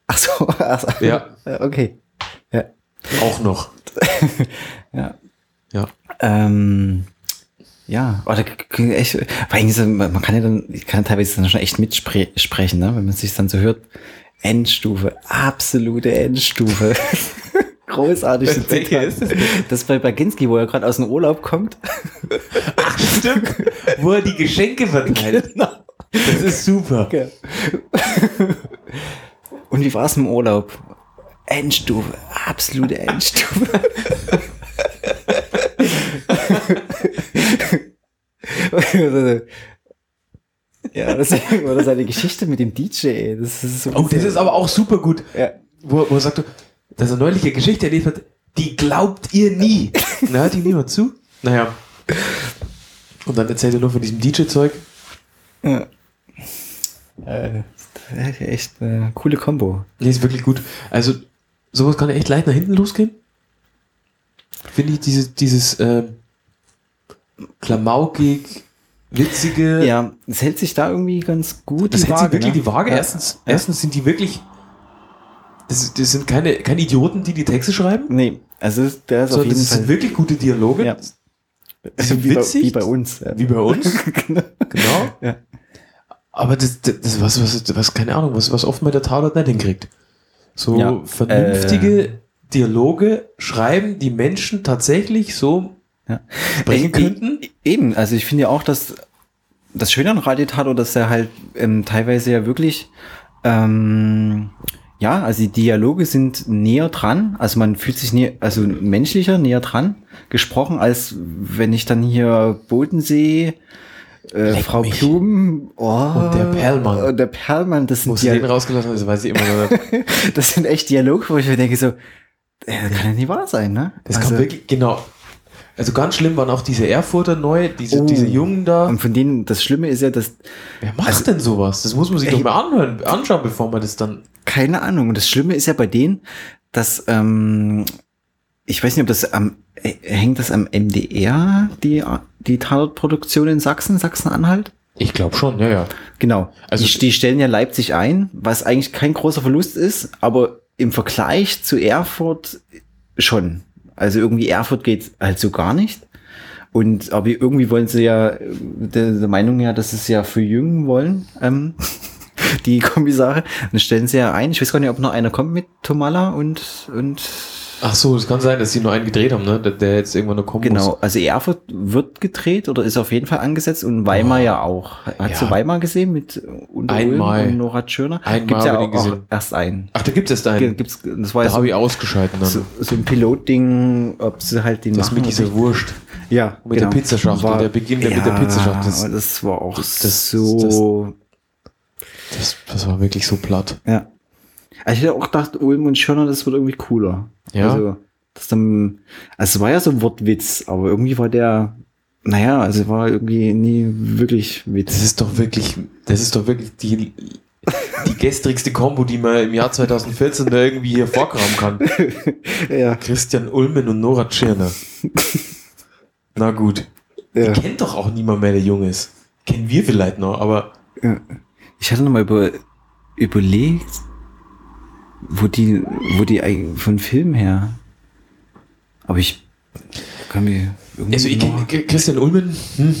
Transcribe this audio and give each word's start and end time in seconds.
Ach 0.06 0.16
so, 0.16 0.48
ach 0.58 0.80
so. 0.80 1.04
Ja. 1.04 1.26
Okay. 1.60 1.98
Ja. 2.50 2.64
Auch 3.22 3.40
noch. 3.40 3.70
Ja. 4.94 5.14
Ja. 5.72 5.88
Ähm, 6.20 7.04
ja, 7.86 8.22
oder 8.26 8.44
echt, 8.76 9.12
vor 9.12 9.58
allem 9.58 9.96
man 9.96 10.22
kann 10.22 10.34
ja 10.34 10.40
dann, 10.40 10.64
ich 10.70 10.86
kann 10.86 11.04
teilweise 11.04 11.36
dann 11.36 11.48
schon 11.50 11.60
echt 11.60 11.78
mitsprechen, 11.78 12.78
ne? 12.78 12.94
wenn 12.94 13.04
man 13.04 13.12
sich 13.12 13.34
dann 13.34 13.48
so 13.48 13.58
hört. 13.58 13.80
Endstufe, 14.40 15.16
absolute 15.28 16.12
Endstufe. 16.12 16.94
großartig. 17.86 18.50
Das? 18.90 19.14
Das 19.68 19.84
bei 19.84 19.98
Baginski, 19.98 20.48
wo 20.48 20.56
er 20.56 20.66
gerade 20.66 20.86
aus 20.86 20.96
dem 20.96 21.06
Urlaub 21.06 21.42
kommt. 21.42 21.76
Ach, 22.76 22.98
stimmt. 22.98 23.54
Wo 23.98 24.12
er 24.12 24.22
die 24.22 24.34
Geschenke 24.34 24.86
verteilt. 24.86 25.52
Genau. 25.52 25.68
Das 26.12 26.42
ist 26.42 26.64
super. 26.64 27.08
Und 29.70 29.80
wie 29.80 29.94
war 29.94 30.04
es 30.06 30.16
im 30.16 30.26
Urlaub? 30.26 30.72
Endstufe, 31.46 32.12
absolute 32.46 32.98
Endstufe. 32.98 33.80
ja, 40.94 41.14
das 41.14 41.32
oder 41.64 41.84
seine 41.84 42.04
Geschichte 42.04 42.46
mit 42.46 42.58
dem 42.58 42.74
DJ. 42.74 43.36
Das 43.36 43.62
ist 43.64 43.84
so 43.84 43.90
Oh, 43.94 44.08
das 44.10 44.24
ist 44.24 44.36
aber 44.36 44.52
auch 44.52 44.68
super 44.68 44.98
gut. 44.98 45.22
ja. 45.36 45.52
Wo, 45.82 46.06
wo 46.08 46.14
er 46.14 46.20
sagt, 46.20 46.42
dass 46.96 47.10
er 47.10 47.16
neulich 47.16 47.42
eine 47.42 47.52
Geschichte 47.52 47.86
erlebt 47.86 48.06
hat, 48.06 48.22
die 48.56 48.76
glaubt 48.76 49.32
ihr 49.34 49.50
nie. 49.56 49.90
Na, 50.22 50.40
hört 50.40 50.54
die 50.54 50.58
niemand 50.58 50.90
zu? 50.90 51.12
Naja. 51.42 51.74
Und 53.26 53.36
dann 53.36 53.48
erzählt 53.48 53.74
er 53.74 53.80
nur 53.80 53.90
von 53.90 54.00
diesem 54.00 54.20
DJ-Zeug. 54.20 54.72
Ja. 55.62 55.86
Äh, 57.26 57.62
echt 58.40 58.80
eine 58.80 59.10
coole 59.14 59.36
Kombo. 59.36 59.84
Nee, 59.98 60.10
ist 60.10 60.22
wirklich 60.22 60.42
gut. 60.42 60.62
Also, 60.90 61.14
sowas 61.72 61.96
kann 61.96 62.10
echt 62.10 62.28
leicht 62.28 62.46
nach 62.46 62.54
hinten 62.54 62.74
losgehen. 62.74 63.10
Finde 64.72 64.92
ich 64.92 65.00
dieses, 65.00 65.34
dieses 65.34 65.80
ähm, 65.80 66.16
klamaukig, 67.60 68.64
witzige. 69.10 69.84
Ja, 69.84 70.12
es 70.26 70.42
hält 70.42 70.58
sich 70.58 70.74
da 70.74 70.90
irgendwie 70.90 71.20
ganz 71.20 71.62
gut. 71.64 71.94
das 71.94 72.06
hält 72.06 72.18
sich 72.18 72.32
wirklich 72.32 72.54
ne? 72.54 72.60
die 72.60 72.66
Waage. 72.66 72.90
Ja. 72.90 72.96
Erstens, 72.96 73.40
erstens 73.46 73.80
sind 73.80 73.94
die 73.94 74.04
wirklich. 74.04 74.42
Das, 75.68 75.94
das 75.94 76.12
sind 76.12 76.26
keine, 76.26 76.54
keine 76.56 76.82
Idioten, 76.82 77.22
die 77.22 77.32
die 77.32 77.44
Texte 77.44 77.72
schreiben, 77.72 78.14
Nee, 78.14 78.40
also 78.60 78.82
der 79.08 79.24
ist 79.24 79.30
auf 79.30 79.36
sondern 79.36 79.48
jeden 79.48 79.60
das 79.60 79.70
sind 79.70 79.78
Fall 79.78 79.88
wirklich 79.88 80.14
gute 80.14 80.34
Dialoge. 80.34 80.84
Ja. 80.84 80.96
Die 81.98 82.02
sind 82.02 82.24
wie, 82.24 82.34
bei, 82.34 82.40
witzig. 82.40 82.62
wie 82.64 82.70
bei 82.70 82.84
uns. 82.84 83.20
Ja. 83.20 83.38
Wie 83.38 83.46
bei 83.46 83.60
uns. 83.60 84.04
Genau. 84.26 84.42
Genau. 84.68 85.08
Ja. 85.20 85.36
Aber 86.30 86.56
das, 86.56 86.80
das, 86.80 87.00
das 87.00 87.20
was, 87.20 87.42
was, 87.42 87.76
was, 87.76 87.94
keine 87.94 88.16
Ahnung, 88.16 88.34
was, 88.34 88.50
was 88.50 88.64
oft 88.64 88.82
mal 88.82 88.90
der 88.90 89.02
Tatort 89.02 89.36
nicht 89.36 89.48
hinkriegt. 89.48 89.88
So 90.54 90.78
Ja, 90.78 91.02
vernünftige 91.04 92.06
äh. 92.06 92.10
Dialoge 92.54 93.28
schreiben, 93.38 93.98
die 93.98 94.10
Menschen 94.10 94.64
tatsächlich 94.64 95.36
so 95.36 95.76
Ja. 96.08 96.20
sprechen 96.60 96.86
Äh, 96.86 96.90
könnten. 96.90 97.38
e- 97.42 97.50
Eben, 97.64 97.94
also 97.94 98.16
ich 98.16 98.26
finde 98.26 98.42
ja 98.42 98.48
auch, 98.48 98.62
dass 98.62 98.94
das 99.74 99.92
Schöne 99.92 100.10
an 100.10 100.18
Radiotato, 100.18 100.74
dass 100.74 100.94
er 100.96 101.08
halt 101.08 101.30
ähm, 101.54 101.84
teilweise 101.84 102.32
ja 102.32 102.44
wirklich, 102.46 102.90
ähm, 103.44 104.50
ja, 104.98 105.22
also 105.22 105.42
die 105.42 105.48
Dialoge 105.48 106.06
sind 106.06 106.48
näher 106.48 106.88
dran, 106.88 107.36
also 107.38 107.58
man 107.58 107.76
fühlt 107.76 107.98
sich 107.98 108.12
näher, 108.12 108.32
also 108.40 108.60
menschlicher 108.62 109.38
näher 109.38 109.60
dran 109.60 109.96
gesprochen, 110.28 110.78
als 110.78 111.14
wenn 111.18 111.72
ich 111.72 111.86
dann 111.86 112.02
hier 112.02 112.60
Bodensee, 112.68 113.54
äh, 114.32 114.50
Leck 114.52 114.64
Frau 114.64 114.82
mich. 114.82 114.98
Blum, 115.00 115.72
oh, 115.76 115.88
Und 116.14 116.34
der 116.34 116.44
Perlmann. 116.44 117.02
und 117.04 117.16
der 117.16 117.26
Perlmann, 117.26 117.86
das 117.86 118.02
sind, 118.02 118.12
Muss 118.12 118.20
den 118.20 118.44
rausgelassen 118.44 118.92
das 118.92 119.06
weiß 119.06 119.24
ich 119.24 119.30
immer 119.34 119.40
noch 119.64 119.70
das 120.34 120.50
sind 120.50 120.66
echt 120.66 120.90
Dialoge, 120.90 121.24
wo 121.30 121.36
ich 121.38 121.46
mir 121.48 121.56
denke 121.56 121.76
so, 121.76 121.88
äh, 122.66 122.88
das 122.88 122.92
kann 122.98 123.06
ja 123.10 123.12
nicht 123.14 123.28
wahr 123.28 123.46
sein, 123.46 123.72
ne? 123.72 123.92
Das 124.04 124.16
also, 124.16 124.28
kam 124.30 124.38
wirklich, 124.38 124.66
genau. 124.66 125.04
Also 125.76 125.92
ganz 125.92 126.14
schlimm 126.16 126.36
waren 126.36 126.50
auch 126.50 126.60
diese 126.62 126.86
Erfurter 126.88 127.34
neu, 127.34 127.68
diese, 127.68 128.00
Oh. 128.02 128.06
diese 128.06 128.26
Jungen 128.26 128.64
da. 128.64 128.86
und 128.86 128.98
von 129.00 129.12
denen, 129.14 129.44
das 129.46 129.62
Schlimme 129.64 129.88
ist 129.88 130.02
ja, 130.02 130.10
dass 130.10 130.34
Wer 130.80 130.92
macht 130.94 131.26
denn 131.26 131.40
sowas? 131.40 131.82
Das 131.82 131.94
muss 131.94 132.10
man 132.10 132.18
sich 132.18 132.28
Ey. 132.28 132.34
doch 132.36 132.42
mal 132.44 132.60
anhören, 132.66 133.04
anschauen, 133.04 133.42
bevor 133.42 133.70
man 133.70 133.80
das 133.80 133.96
dann. 133.96 134.22
Keine 134.44 134.82
Ahnung. 134.82 135.08
Und 135.08 135.16
das 135.16 135.28
Schlimme 135.28 135.54
ist 135.54 135.66
ja 135.66 135.72
bei 135.72 135.86
denen, 135.86 136.20
dass 136.72 137.04
ähm, 137.06 137.84
ich 138.66 138.82
weiß 138.84 138.96
nicht, 138.96 139.02
ob 139.02 139.08
das 139.08 139.32
am 139.32 139.56
äh, 139.76 139.94
hängt 140.02 140.38
das 140.38 140.50
am 140.50 140.68
MDR 140.72 141.70
die 141.82 142.04
die 142.40 142.58
Tatortproduktion 142.58 143.48
in 143.48 143.60
Sachsen, 143.60 143.98
Sachsen-Anhalt. 143.98 144.72
Ich 144.98 145.14
glaube 145.14 145.36
schon, 145.36 145.58
ja, 145.58 145.68
ja. 145.68 145.86
Genau. 146.18 146.52
Also- 146.68 146.84
Also 146.84 146.86
die, 146.86 146.98
die 146.98 147.12
stellen 147.12 147.38
ja 147.40 147.46
Leipzig 147.46 147.94
ein, 147.94 148.28
was 148.34 148.62
eigentlich 148.62 148.92
kein 148.92 149.14
großer 149.14 149.40
Verlust 149.40 149.76
ist, 149.76 150.10
aber 150.20 150.60
im 150.76 150.92
Vergleich 150.92 151.62
zu 151.64 151.76
Erfurt 151.80 152.60
schon. 153.16 153.62
Also 154.02 154.18
irgendwie 154.18 154.48
Erfurt 154.48 154.82
geht 154.82 155.12
halt 155.20 155.38
so 155.38 155.50
gar 155.50 155.74
nicht. 155.74 156.00
Und 156.72 157.12
aber 157.12 157.28
irgendwie 157.28 157.70
wollen 157.70 157.86
sie 157.86 158.02
ja 158.02 158.36
der, 158.40 159.12
der 159.12 159.28
Meinung 159.28 159.60
ja, 159.60 159.72
dass 159.72 159.90
sie 159.90 159.96
es 159.96 160.08
ja 160.08 160.24
verjüngen 160.24 160.88
wollen, 160.88 161.28
ähm, 161.40 161.74
die 162.66 162.80
Kommissare. 162.80 163.44
Dann 163.70 163.78
stellen 163.78 164.08
sie 164.08 164.18
ja 164.18 164.32
ein. 164.32 164.50
Ich 164.50 164.60
weiß 164.60 164.72
gar 164.72 164.80
nicht, 164.80 164.90
ob 164.90 164.98
noch 164.98 165.12
einer 165.12 165.30
kommt 165.30 165.52
mit 165.52 165.66
Tomala 165.82 166.30
und 166.30 166.90
und 166.92 167.22
Ach 167.84 167.96
so, 167.96 168.14
es 168.14 168.28
kann 168.28 168.40
sein, 168.40 168.60
dass 168.60 168.70
sie 168.72 168.78
nur 168.78 168.92
einen 168.92 169.04
gedreht 169.04 169.32
haben, 169.32 169.44
ne? 169.44 169.58
Der, 169.60 169.96
jetzt 169.96 170.14
irgendwann 170.14 170.36
noch 170.36 170.46
kommen 170.46 170.62
genau. 170.62 170.90
muss. 170.90 171.02
Also 171.02 171.18
Erfurt 171.18 171.62
wird 171.68 172.20
gedreht 172.20 172.68
oder 172.68 172.84
ist 172.84 172.96
auf 172.96 173.10
jeden 173.10 173.26
Fall 173.26 173.40
angesetzt 173.40 173.82
und 173.82 174.06
Weimar 174.06 174.38
Oh. 174.38 174.42
ja 174.44 174.62
auch. 174.62 174.92
Hast 175.18 175.40
Ja. 175.40 175.46
du 175.48 175.50
Weimar 175.50 175.80
gesehen 175.80 176.12
mit 176.12 176.40
unter 176.72 176.94
Einmal. 176.94 177.48
und 177.48 177.56
Nora 177.56 177.82
Tschirner? 177.82 178.20
Einmal 178.24 178.46
Gibt's 178.46 178.64
ja 178.64 178.78
auch, 178.78 178.94
auch 178.94 179.16
erst 179.28 179.52
einen. 179.52 179.88
Ach, 179.94 180.02
da 180.02 180.12
gibt 180.12 180.30
es 180.30 180.38
erst 180.38 180.46
einen. 180.46 180.76
Gibt's, 180.76 181.00
das 181.02 181.34
war 181.34 181.42
Da 181.42 181.48
ja 181.48 181.54
habe 181.54 181.62
so, 181.62 181.66
ich 181.66 181.74
ausgeschalten 181.74 182.38
dann. 182.40 182.48
so, 182.48 182.64
so 182.78 182.94
ein 182.94 183.04
Pilotding, 183.04 184.14
ob 184.18 184.40
sie 184.40 184.62
halt 184.62 184.84
den 184.84 184.94
das 184.94 185.06
machen 185.10 185.16
mit 185.22 185.26
dieser. 185.26 185.52
Wurst. 185.52 185.92
ja, 186.30 186.58
mit 186.64 186.80
der 186.80 186.86
Pizzaschachtel, 186.86 187.58
der 187.58 187.68
Beginn 187.68 188.00
der- 188.00 188.10
mit 188.14 188.24
der 188.24 188.30
Pizzaschachtel. 188.30 188.84
Das- 188.92 189.02
Das, 189.02 189.10
das 189.10 189.42
war 189.44 189.60
auch 189.60 189.74
das- 189.74 190.30
so, 190.30 191.14
Das, 192.38 192.56
das 192.70 192.86
war 192.86 193.00
wirklich 193.00 193.26
so 193.26 193.36
platt. 193.36 193.80
ja. 193.86 194.06
Also 194.84 194.96
ich 194.96 195.02
hätte 195.02 195.14
auch 195.14 195.26
gedacht, 195.26 195.56
Ulm 195.60 195.86
und 195.86 195.96
Schirner, 195.98 196.26
das 196.26 196.44
wird 196.46 196.54
irgendwie 196.54 196.72
cooler. 196.74 197.28
Ja. 197.52 197.72
Also, 197.72 197.96
das 198.34 198.48
dann, 198.48 199.00
also 199.36 199.56
es 199.56 199.60
war 199.60 199.70
ja 199.70 199.80
so 199.80 199.90
ein 199.90 200.00
Wortwitz, 200.02 200.64
aber 200.66 200.88
irgendwie 200.88 201.18
war 201.18 201.28
der, 201.28 201.76
naja, 202.24 202.60
also 202.60 202.88
war 202.88 203.08
irgendwie 203.08 203.52
nie 203.52 203.86
wirklich 203.88 204.62
Das 204.64 204.74
Witz. 204.74 205.02
ist 205.02 205.20
doch 205.20 205.36
wirklich, 205.36 205.76
das 206.06 206.20
ist 206.20 206.34
doch 206.34 206.46
wirklich 206.46 206.74
die, 206.76 207.12
die 208.06 208.14
gestrigste 208.18 208.72
Kombo, 208.72 209.04
die 209.04 209.18
man 209.18 209.36
im 209.44 209.54
Jahr 209.54 209.70
2014 209.70 210.46
da 210.46 210.62
irgendwie 210.62 210.94
hier 210.94 211.06
vorkramen 211.06 211.56
kann. 211.56 211.78
ja, 212.70 212.94
Christian 212.96 213.48
Ulmen 213.48 213.88
und 213.88 214.00
Nora 214.00 214.24
Tschirner. 214.28 214.70
Na 216.34 216.50
gut. 216.52 216.88
ja. 217.34 217.52
Kennt 217.52 217.80
doch 217.80 217.94
auch 217.94 218.10
niemand 218.12 218.40
mehr, 218.40 218.52
der 218.52 218.62
jung 218.62 218.82
ist. 218.82 219.12
Kennen 219.44 219.68
wir 219.68 219.84
vielleicht 219.84 220.18
noch, 220.18 220.40
aber 220.40 220.72
Ich 221.80 221.90
hatte 221.92 222.02
noch 222.02 222.12
mal 222.12 222.22
über, 222.22 222.50
überlegt, 223.16 223.90
wo 225.28 225.46
die, 225.46 225.82
wo 226.18 226.24
die 226.24 226.42
eigentlich 226.42 226.80
von 226.80 226.98
Film 226.98 227.34
her. 227.34 227.70
Aber 229.04 229.18
ich 229.18 229.42
kann 230.28 230.44
mir 230.44 230.74
irgendwie. 230.96 231.14
Also 231.14 231.28
ich, 231.28 231.86
Christian 231.86 232.18
Ulmen, 232.18 232.56
hm, 232.76 232.94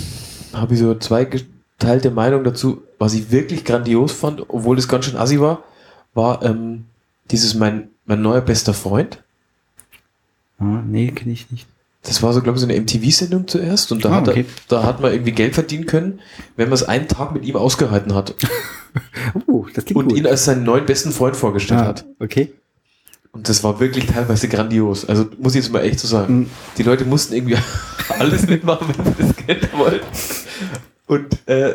habe 0.52 0.74
ich 0.74 0.80
so 0.80 0.94
zwei 0.96 1.24
geteilte 1.24 2.10
Meinungen 2.10 2.44
dazu. 2.44 2.82
Was 2.98 3.14
ich 3.14 3.30
wirklich 3.30 3.64
grandios 3.64 4.12
fand, 4.12 4.42
obwohl 4.48 4.78
es 4.78 4.88
ganz 4.88 5.04
schön 5.06 5.16
assi 5.16 5.40
war, 5.40 5.62
war 6.14 6.42
ähm, 6.44 6.84
dieses 7.30 7.54
mein, 7.54 7.88
mein 8.06 8.22
neuer 8.22 8.40
bester 8.40 8.74
Freund. 8.74 9.22
ah, 10.58 10.82
nee, 10.86 11.10
kenne 11.10 11.32
ich 11.32 11.50
nicht. 11.50 11.66
Das 12.04 12.20
war 12.22 12.32
so, 12.32 12.42
glaube 12.42 12.56
ich, 12.58 12.60
so 12.64 12.68
eine 12.68 12.80
MTV-Sendung 12.80 13.46
zuerst 13.46 13.92
und 13.92 14.04
da, 14.04 14.10
Ah, 14.10 14.14
hat 14.16 14.26
er, 14.28 14.32
okay. 14.32 14.44
da 14.68 14.82
hat 14.82 15.00
man 15.00 15.12
irgendwie 15.12 15.30
Geld 15.32 15.54
verdienen 15.54 15.86
können, 15.86 16.18
wenn 16.56 16.68
man 16.68 16.74
es 16.74 16.82
einen 16.82 17.06
Tag 17.06 17.32
mit 17.32 17.44
ihm 17.44 17.54
ausgehalten 17.54 18.12
hat 18.14 18.34
Oh, 19.46 19.66
das 19.74 19.84
klingt 19.84 19.96
und 19.98 20.08
gut. 20.08 20.18
ihn 20.18 20.26
als 20.26 20.44
seinen 20.44 20.64
neuen 20.64 20.86
besten 20.86 21.12
Freund 21.12 21.36
vorgestellt 21.36 21.80
ah, 21.80 21.86
hat. 21.86 22.04
okay. 22.18 22.52
Und 23.32 23.48
das 23.48 23.64
war 23.64 23.80
wirklich 23.80 24.06
teilweise 24.06 24.46
grandios. 24.48 25.06
Also 25.06 25.26
muss 25.38 25.54
ich 25.54 25.64
jetzt 25.64 25.72
mal 25.72 25.80
echt 25.80 25.98
so 25.98 26.06
sagen. 26.06 26.40
Mhm. 26.40 26.50
Die 26.76 26.82
Leute 26.82 27.04
mussten 27.06 27.34
irgendwie 27.34 27.56
alles 28.18 28.46
mitmachen, 28.46 28.88
wenn 28.96 29.14
sie 29.14 29.22
das 29.22 29.46
Geld 29.46 29.76
wollten. 29.76 30.06
Und 31.06 31.48
äh, 31.48 31.74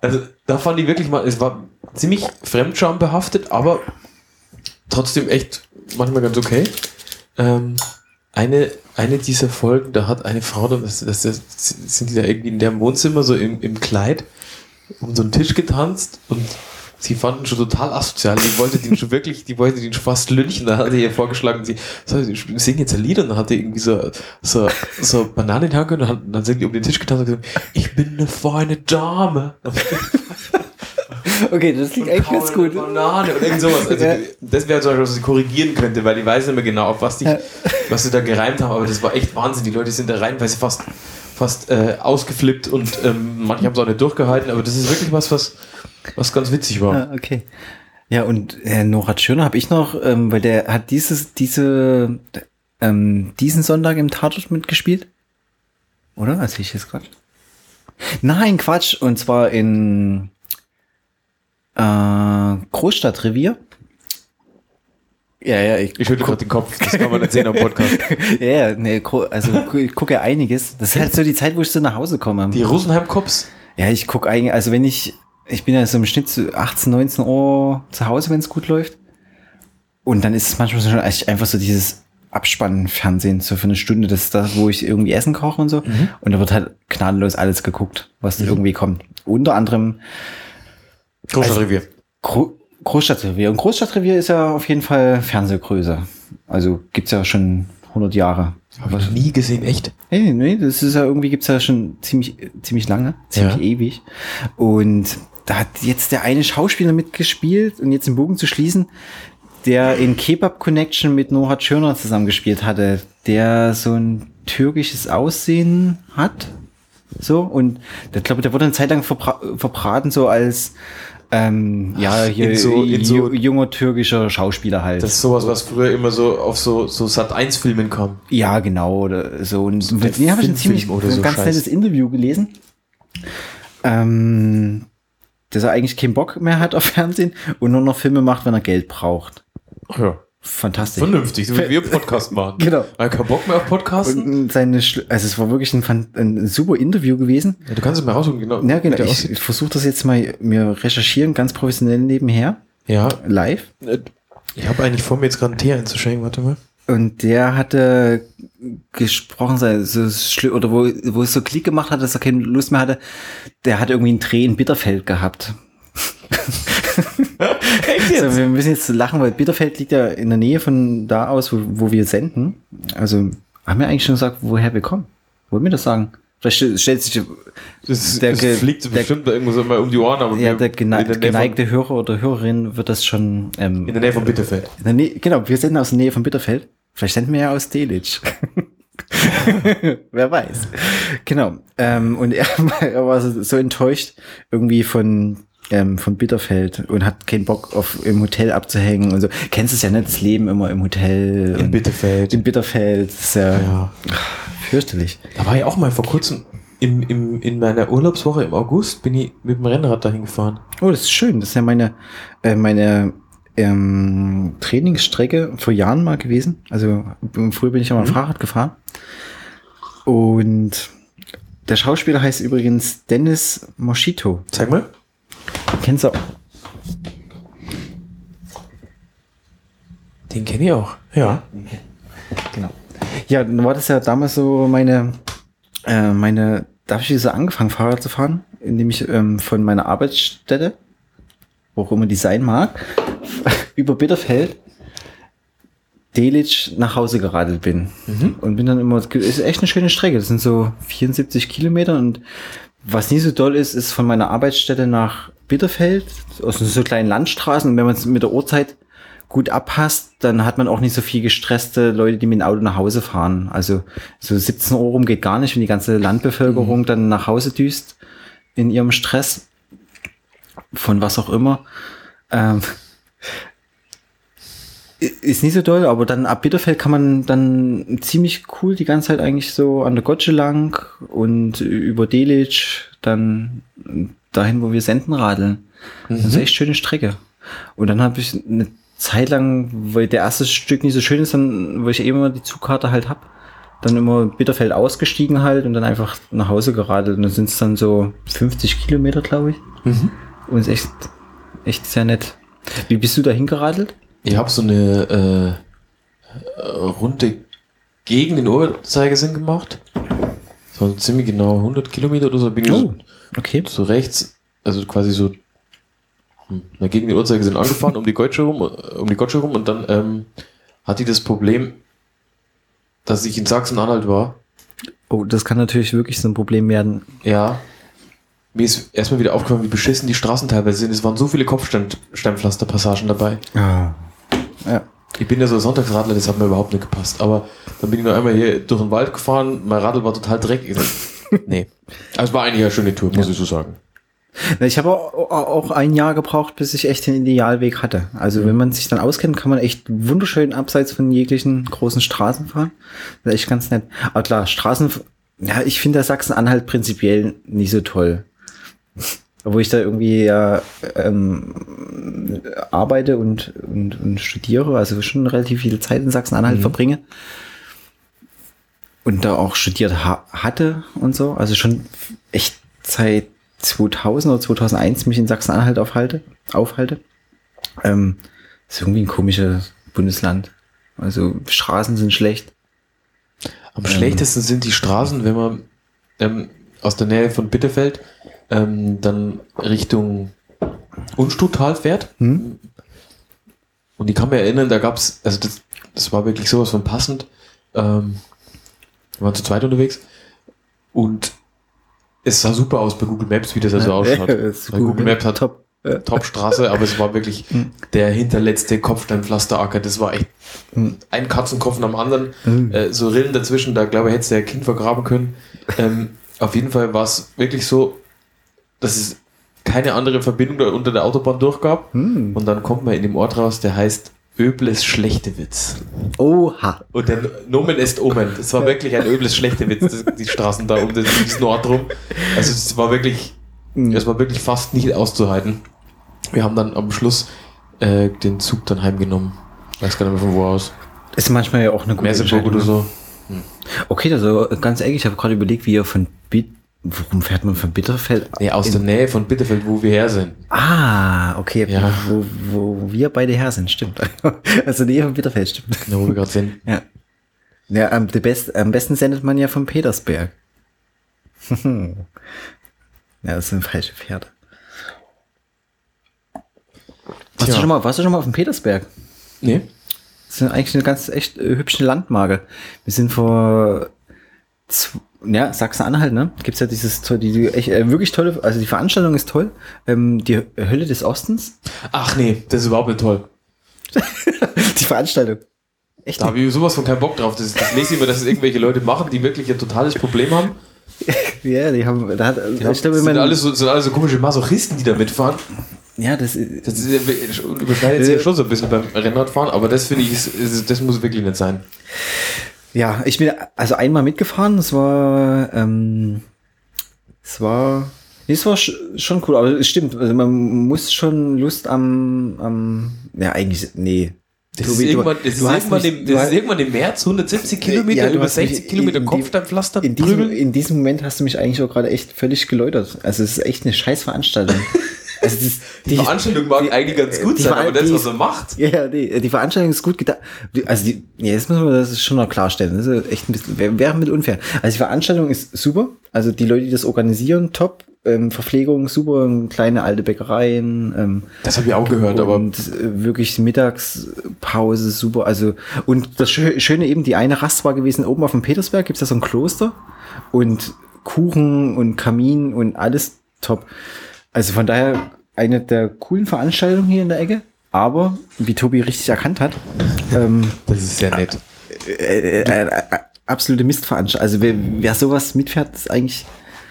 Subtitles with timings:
[0.00, 3.80] also da fand ich wirklich mal, es war ziemlich fremdschambehaftet, aber
[4.88, 6.64] trotzdem echt manchmal ganz okay.
[7.36, 7.76] Ähm,
[8.32, 11.42] eine, eine dieser Folgen, da hat eine Frau, dann- das, das, das
[11.86, 14.24] sind die da irgendwie in deren Wohnzimmer so im, im Kleid
[15.00, 16.42] um so einen Tisch getanzt und
[16.98, 18.36] sie fanden schon total asozial.
[18.36, 20.66] Die wollte den schon wirklich, die wollte den schon fast lynchen.
[20.66, 23.50] Da hat er ihr vorgeschlagen, sie soll sie singen jetzt ein Lied und dann hat
[23.50, 24.10] er irgendwie so,
[24.42, 24.68] so,
[25.00, 27.46] so Bananen in die und hat- dann sind die um den Tisch getanzt und gesagt,
[27.74, 29.54] ich bin eine feine Dame.
[31.50, 32.74] Okay, das klingt eigentlich ganz gut.
[32.74, 33.88] Banane und irgend sowas.
[33.88, 34.16] Also, Ja.
[34.40, 37.02] Das wäre zum Beispiel, was ich korrigieren könnte, weil ich weiß nicht mehr genau, auf
[37.02, 37.38] was die, Ja.
[37.88, 39.64] was sie da gereimt haben, aber das war echt Wahnsinn.
[39.64, 40.82] Die Leute sind da reinweise fast,
[41.34, 45.12] fast äh, ausgeflippt und ähm, manche haben es auch nicht durchgehalten, aber das ist wirklich
[45.12, 45.56] was, was,
[46.14, 46.94] was ganz witzig war.
[46.94, 47.42] Ah, okay.
[48.08, 52.20] Ja, und äh, Nora Tschirner habe ich noch, ähm, weil der hat dieses, diese,
[52.80, 55.08] ähm, diesen Sonntag im Tatort mitgespielt.
[56.14, 56.38] Oder?
[56.38, 57.06] Also ich jetzt gerade.
[58.22, 58.94] Nein, Quatsch.
[58.94, 60.30] Und zwar in
[61.74, 63.56] äh, Großstadtrevier.
[65.44, 67.98] Ja, ja, ich, Ich schüttle gerade den Kopf, das kann man nicht sehen am Podcast.
[68.40, 70.76] ja, ja, nee, also ich gucke ja einiges.
[70.78, 72.48] Das ist halt so die Zeit, wo ich so nach Hause komme.
[72.48, 73.48] Die Rosenheim-Cops?
[73.76, 75.14] Ja, ich gucke eigentlich, also wenn ich,
[75.46, 78.68] ich bin ja so im Schnitt so 18, 19 Uhr zu Hause, wenn es gut
[78.68, 78.96] läuft.
[80.02, 84.08] Und dann ist es manchmal schon echt einfach so dieses Abspannen-Fernsehen, so für eine Stunde,
[84.08, 85.82] das ist das, wo ich irgendwie Essen koche und so.
[86.20, 89.02] Und da wird halt gnadenlos alles geguckt, was irgendwie kommt.
[89.24, 90.00] Unter anderem
[91.28, 91.82] Großstadtrevier.
[92.22, 93.50] Gro Großstadtrevier.
[93.50, 95.98] Und Großstadtrevier ist ja auf jeden Fall Fernsehgröße.
[96.46, 98.54] Also gibt's ja schon 100 Jahre.
[98.80, 99.92] Habe ich nie gesehen, echt.
[100.10, 103.60] Nee, nee, das ist ja irgendwie gibt's ja schon ziemlich, ziemlich lange, ziemlich Ja.
[103.62, 104.02] ewig.
[104.56, 105.16] Und
[105.46, 108.86] da hat jetzt der eine Schauspieler mitgespielt und jetzt den Bogen zu schließen,
[109.66, 116.48] der in Kebab Connection mit Noah Tschirner zusammengespielt hatte, der so ein türkisches Aussehen hat.
[117.18, 117.78] So, und
[118.12, 120.74] ich glaube, der wurde eine Zeit lang verbra verbraten, so als
[121.36, 125.02] ähm, ja, hier so- so- ju- junger türkischer Schauspieler halt.
[125.02, 128.20] Das ist sowas, was früher immer so auf so, so Sat-1-Filmen kam.
[128.30, 129.64] Ja, genau, oder so.
[129.64, 131.46] Und der mit dem habe ich ein ziemlich oder so ganz Scheiß.
[131.46, 132.50] nettes Interview gelesen.
[133.82, 134.86] Ähm,
[135.50, 138.54] dass er eigentlich keinen Bock mehr hat auf Fernsehen und nur noch Filme macht, wenn
[138.54, 139.44] er Geld braucht.
[139.98, 140.18] Ja.
[140.46, 140.98] Fantastisch.
[141.02, 142.58] Vernünftig, so wie wir Podcast machen.
[142.64, 142.84] Genau.
[142.98, 144.22] Weil kein Bock mehr auf Podcasten.
[144.42, 147.56] Und seine, Schl- also es war wirklich ein, ein super Interview gewesen.
[147.66, 148.62] Ja, du kannst es mal raussuchen, genau.
[148.62, 149.02] Ja, genau.
[149.04, 153.62] Ich, ich versuche das jetzt mal mir recherchieren, ganz professionell nebenher, ja, live.
[153.86, 153.98] äh,
[154.54, 156.56] ich habe eigentlich vor mir jetzt gerade einen Tee einzuschenken, warte mal.
[156.86, 158.26] Und der hatte
[158.92, 162.40] gesprochen, so, so schli- oder wo, wo es so Klick gemacht hat, dass er keine
[162.40, 162.98] Lust mehr hatte,
[163.64, 165.54] der hat irgendwie einen Dreh in Bitterfeld gehabt.
[166.94, 171.52] So, wir müssen jetzt lachen, weil Bitterfeld liegt ja in der Nähe von da aus,
[171.52, 172.54] wo, wo wir senden.
[172.94, 173.30] Also
[173.66, 175.06] haben wir eigentlich schon gesagt, woher wir kommen?
[175.50, 176.12] Wollen wir das sagen?
[176.40, 177.22] Vielleicht stell- stellt sich
[177.86, 180.54] Das, Der das fliegt der- bestimmt irgendwo so mal um die Ohren, aber ja, wir-
[180.56, 183.50] der gene in, der geneigte Hörer oder Hörerin wird das schon.
[183.58, 184.68] Ähm, von, in der Nähe von Bitterfeld.
[184.84, 186.68] Nähe, genau, wir senden aus der Nähe von Bitterfeld.
[186.92, 188.20] Vielleicht senden wir ja aus Delitzsch.
[190.12, 190.68] Wer weiß.
[191.24, 191.56] Genau.
[191.78, 192.46] Ähm, und er,
[192.80, 194.14] er war so, so enttäuscht
[194.50, 195.38] irgendwie von,
[195.70, 199.28] ähm, von Bitterfeld und hat keinen Bock auf im Hotel abzuhängen und so.
[199.50, 201.56] Kennst du es ja nicht, das Leben immer im Hotel.
[201.58, 202.34] In Bitterfeld.
[202.34, 203.08] In Bitterfeld.
[203.08, 203.92] Das ist ja, Ja.
[204.70, 205.18] fürchterlich.
[205.36, 206.44] Da war ich auch mal vor kurzem
[206.80, 210.60] im, im, in meiner Urlaubswoche im August bin ich mit dem Rennrad dahin gefahren.
[210.82, 211.40] Oh, das ist schön.
[211.40, 211.94] Das ist ja meine,
[212.42, 213.14] äh, meine
[213.56, 216.62] ähm, Trainingsstrecke vor Jahren mal gewesen.
[216.68, 217.04] Also
[217.52, 218.72] früher bin ich ja mal Fahrrad gefahren.
[220.04, 220.90] Und
[221.68, 224.42] der Schauspieler heißt übrigens Dennis Moschito.
[224.50, 224.84] Zeig mal.
[225.82, 226.16] Kennst du auch?
[230.34, 230.96] Den kenne ich auch.
[231.14, 231.42] Ja.
[232.54, 232.70] Genau.
[233.28, 235.12] Ja, dann war das ja damals so meine,
[235.86, 239.86] äh, meine, da habe ich so angefangen, Fahrrad zu fahren, indem ich ähm, von meiner
[239.86, 240.74] Arbeitsstätte,
[241.74, 242.84] wo auch immer die sein mag,
[243.76, 244.56] über Bitterfeld,
[246.16, 247.88] Delitzsch nach Hause geradelt bin.
[248.40, 250.16] Und bin dann immer, es ist echt eine schöne Strecke.
[250.16, 252.20] Das sind so 74 Kilometer und
[252.84, 256.06] was nie so doll ist, ist von meiner Arbeitsstätte nach Bitterfeld,
[256.42, 257.70] aus so kleinen Landstraßen.
[257.70, 258.76] Und wenn man es mit der Uhrzeit
[259.28, 262.60] gut abpasst, dann hat man auch nicht so viel gestresste Leute, die mit dem Auto
[262.60, 263.48] nach Hause fahren.
[263.50, 263.82] Also
[264.20, 267.96] so 17 Uhr rum geht gar nicht, wenn die ganze Landbevölkerung dann nach Hause düst
[268.54, 269.48] in ihrem Stress
[270.72, 271.64] von was auch immer.
[272.30, 272.62] Ähm,
[275.00, 279.08] ist nicht so doll, aber dann ab Bitterfeld kann man dann ziemlich cool die ganze
[279.08, 283.62] Zeit eigentlich so an der Gotsche lang und über Delitzsch dann
[284.32, 285.64] dahin, wo wir senden radeln.
[286.08, 287.16] Das ist echt schöne Strecke.
[287.76, 291.34] Und dann habe ich eine Zeit lang, weil der erste Stück nicht so schön ist,
[291.34, 293.28] dann, weil ich eben immer die Zugkarte halt hab,
[293.82, 297.16] dann immer Bitterfeld ausgestiegen halt und dann einfach nach Hause geradelt.
[297.16, 299.56] Und dann sind es dann so 50 Kilometer, glaube ich.
[300.48, 300.90] Und ist echt,
[301.64, 302.36] echt sehr nett.
[302.88, 303.94] Wie bist du da hingeradelt?
[304.22, 305.58] Ich habe so eine
[306.58, 307.36] äh, Runde
[308.04, 309.80] gegen den Uhrzeigersinn gemacht.
[310.78, 312.50] So ziemlich genau 100 Kilometer oder so.
[312.50, 312.94] Bin ich Oh,
[313.36, 313.62] okay.
[313.66, 315.32] so rechts, also quasi so
[316.80, 320.26] gegen den Uhrzeigersinn angefahren, um die Gotsche rum, um die Gotsche rum und dann ähm,
[320.84, 321.72] hatte ich das Problem,
[323.04, 324.34] dass ich in Sachsen-Anhalt war.
[325.08, 327.02] Oh, das kann natürlich wirklich so ein Problem werden.
[327.22, 327.60] Ja.
[328.52, 330.90] Mir ist erstmal wieder aufgefallen, wie beschissen die Straßen teilweise sind.
[330.90, 333.38] Es waren so viele Kopfsteinpflasterpassagen dabei.
[333.54, 333.94] Ja.
[334.66, 334.82] Ja.
[335.18, 337.20] Ich bin ja so ein Sonntagsradler, das hat mir überhaupt nicht gepasst.
[337.20, 337.48] Aber
[337.80, 340.76] dann bin ich noch einmal hier durch den Wald gefahren, mein Radl war total dreckig.
[341.46, 341.66] nee.
[342.16, 343.76] Also es war eigentlich eine schöne Tour, muss ich so sagen.
[344.58, 348.08] Ich habe auch ein Jahr gebraucht, bis ich echt den Idealweg hatte.
[348.14, 352.48] Also wenn man sich dann auskennt, kann man echt wunderschön abseits von jeglichen großen Straßen
[352.48, 352.72] fahren.
[353.22, 353.84] Das ist echt ganz nett.
[354.12, 354.90] Aber klar, Straßen,
[355.38, 358.24] ja, ich finde Sachsen-Anhalt prinzipiell nicht so toll.
[359.44, 360.62] Wo ich da irgendwie ja,
[360.96, 361.54] ähm,
[362.70, 366.62] arbeite und, und, und studiere, also schon relativ viel Zeit in Sachsen-Anhalt mhm.
[366.62, 366.98] verbringe.
[369.04, 371.34] Und da auch studiert ha hatte und so.
[371.34, 371.84] Also schon
[372.32, 373.26] echt seit
[373.58, 377.00] 2000 oder 2001 mich in Sachsen-Anhalt aufhalte, aufhalte.
[377.82, 378.16] Ähm,
[378.68, 380.50] ist irgendwie ein komisches Bundesland.
[380.96, 382.52] Also Straßen sind schlecht.
[383.74, 385.62] Am ähm, schlechtesten sind die Straßen, wenn man
[386.18, 388.00] ähm, aus der Nähe von Bitterfeld
[388.50, 390.32] ähm, dann Richtung
[391.16, 392.08] Unstuttal fährt.
[392.18, 392.58] Hm?
[393.96, 395.62] Und ich kann mir erinnern, da gab es, also das,
[395.94, 397.26] das war wirklich sowas von passend.
[397.74, 398.16] Ähm,
[399.18, 400.00] wir waren zu zweit unterwegs
[400.92, 401.32] und
[402.24, 404.28] es sah super aus bei Google Maps, wie das also ausschaut.
[404.28, 405.64] Google, Google Maps hat top,
[406.04, 407.70] top Straße, aber es war wirklich hm.
[407.92, 409.80] der hinterletzte Kopfsteinpflasteracker.
[409.80, 410.26] Das war echt
[410.72, 410.96] hm.
[411.10, 412.34] ein Katzenkopf nach dem anderen.
[412.44, 412.72] Hm.
[412.72, 415.34] Äh, so Rillen dazwischen, da glaube ich, hätte es der Kind vergraben können.
[415.78, 417.98] Ähm, auf jeden Fall war es wirklich so,
[418.84, 419.16] dass es
[419.64, 421.92] keine andere Verbindung da unter der Autobahn durchgab.
[422.34, 425.76] Und dann kommt man in dem Ort raus, der heißt Öbles Schlechtewitz.
[426.18, 426.84] Oha.
[426.92, 428.30] Und der Nomen est Omen.
[428.36, 431.86] Das war wirklich ein Öbles Schlechtewitz, die Straßen da um diesen Ort rum.
[432.36, 433.34] Also es war wirklich,
[433.74, 433.94] mhm.
[433.94, 435.60] es war wirklich fast nicht auszuhalten.
[436.32, 437.28] Wir haben dann am Schluss
[437.78, 439.32] äh, den Zug dann heimgenommen.
[439.80, 440.72] Weiß gar nicht mehr von wo aus.
[441.14, 442.86] Ist manchmal ja auch eine gute Merseburg oder so.
[443.28, 443.42] Hm.
[443.88, 446.48] Okay, also ganz ehrlich, ich habe gerade überlegt, wie ihr von Bit
[446.86, 448.28] Warum fährt man von Bitterfeld?
[448.38, 450.34] Nee, aus der Nähe von Bitterfeld, wo wir her sind.
[450.50, 451.64] Ah, okay.
[451.66, 451.90] Ja.
[452.06, 453.98] Wo, wo wir beide her sind, stimmt.
[454.66, 455.78] Also Nähe von Bitterfeld, stimmt.
[455.88, 456.60] Ja, wo wir gerade sind.
[456.66, 456.82] Ja.
[457.68, 460.30] Ja, am, best, am besten sendet man ja von Petersberg.
[461.64, 461.94] ja,
[463.22, 464.26] das sind falsche Pferde.
[467.38, 468.86] Warst, du schon mal, warst du schon mal auf dem Petersberg?
[469.40, 469.62] Nee.
[470.26, 472.46] Das ist eigentlich eine ganz echt äh, hübsche Landmarke.
[472.84, 473.88] Wir sind vor
[475.26, 476.32] ja, Sachsen-Anhalt, ne?
[476.42, 479.50] Gibt's ja dieses die, die echt, äh, wirklich tolle, also die Veranstaltung ist toll.
[479.86, 481.58] Ähm, die Hölle des Ostens.
[481.92, 483.28] Ach nee, das ist überhaupt nicht toll.
[483.94, 485.38] die Veranstaltung.
[486.04, 486.20] Echt?
[486.20, 487.36] Da habe ich sowas von keinen Bock drauf.
[487.36, 490.30] Das, das lese ich immer, dass es irgendwelche Leute machen, die wirklich ein totales Problem
[490.30, 490.52] haben.
[491.42, 494.18] ja, die haben, da hat, die ich glaube, sind, alles so, sind alles so komische
[494.18, 495.36] Masochisten, die da mitfahren.
[495.96, 496.32] Ja, das,
[496.64, 500.12] das ist, überschneidet sich ja schon so ein bisschen beim Rennradfahren, aber das finde ich,
[500.12, 501.60] ist, das muss wirklich nicht sein.
[502.74, 504.58] Ja, ich bin also einmal mitgefahren.
[504.58, 506.22] Es war, ähm,
[507.22, 507.90] es war,
[508.26, 509.96] nee, es war schon cool, aber es stimmt.
[509.96, 510.30] Also man
[510.66, 514.12] muss schon Lust am, am ja eigentlich, nee.
[514.56, 518.06] Das, ist, irgendwann, das, ist, irgendwann mich, im, das ist irgendwann im März 170 Kilometer,
[518.06, 521.68] ja, über 60 Kilometer Kopfsteinpflaster in, diesem, in diesem Moment hast du mich eigentlich auch
[521.68, 522.98] gerade echt völlig geläutert.
[523.02, 524.56] Also es ist echt eine Scheißveranstaltung.
[525.24, 528.12] Also das, die, die, Veranstaltung mag die, eigentlich ganz gut sein, aber das, was er
[528.12, 528.58] macht.
[528.58, 530.18] Ja, die, die Veranstaltung ist gut gedacht.
[530.66, 532.76] Also die, ja, jetzt müssen wir das schon noch klarstellen.
[532.76, 534.38] Das ist echt ein bisschen, wäre wär bisschen unfair.
[534.62, 535.88] Also die Veranstaltung ist super.
[536.12, 537.84] Also die Leute, die das organisieren, top.
[538.06, 540.94] Ähm, Verpflegung super, kleine alte Bäckereien.
[540.96, 545.26] Ähm, das habe ich auch gehört, und aber äh, wirklich Mittagspause super.
[545.26, 545.54] Also
[545.86, 549.06] und das Schöne eben, die eine Rast war gewesen oben auf dem Petersberg gibt's da
[549.06, 549.72] so ein Kloster
[550.32, 553.64] und Kuchen und Kamin und alles top.
[554.34, 557.40] Also von daher eine der coolen Veranstaltungen hier in der Ecke.
[557.70, 559.52] Aber, wie Tobi richtig erkannt hat,
[560.14, 561.38] ähm, das ist sehr nett.
[561.86, 562.82] Äh, äh, äh,
[563.26, 564.22] absolute Mistveranstaltung.
[564.22, 566.26] Also wer, wer sowas mitfährt, ist eigentlich.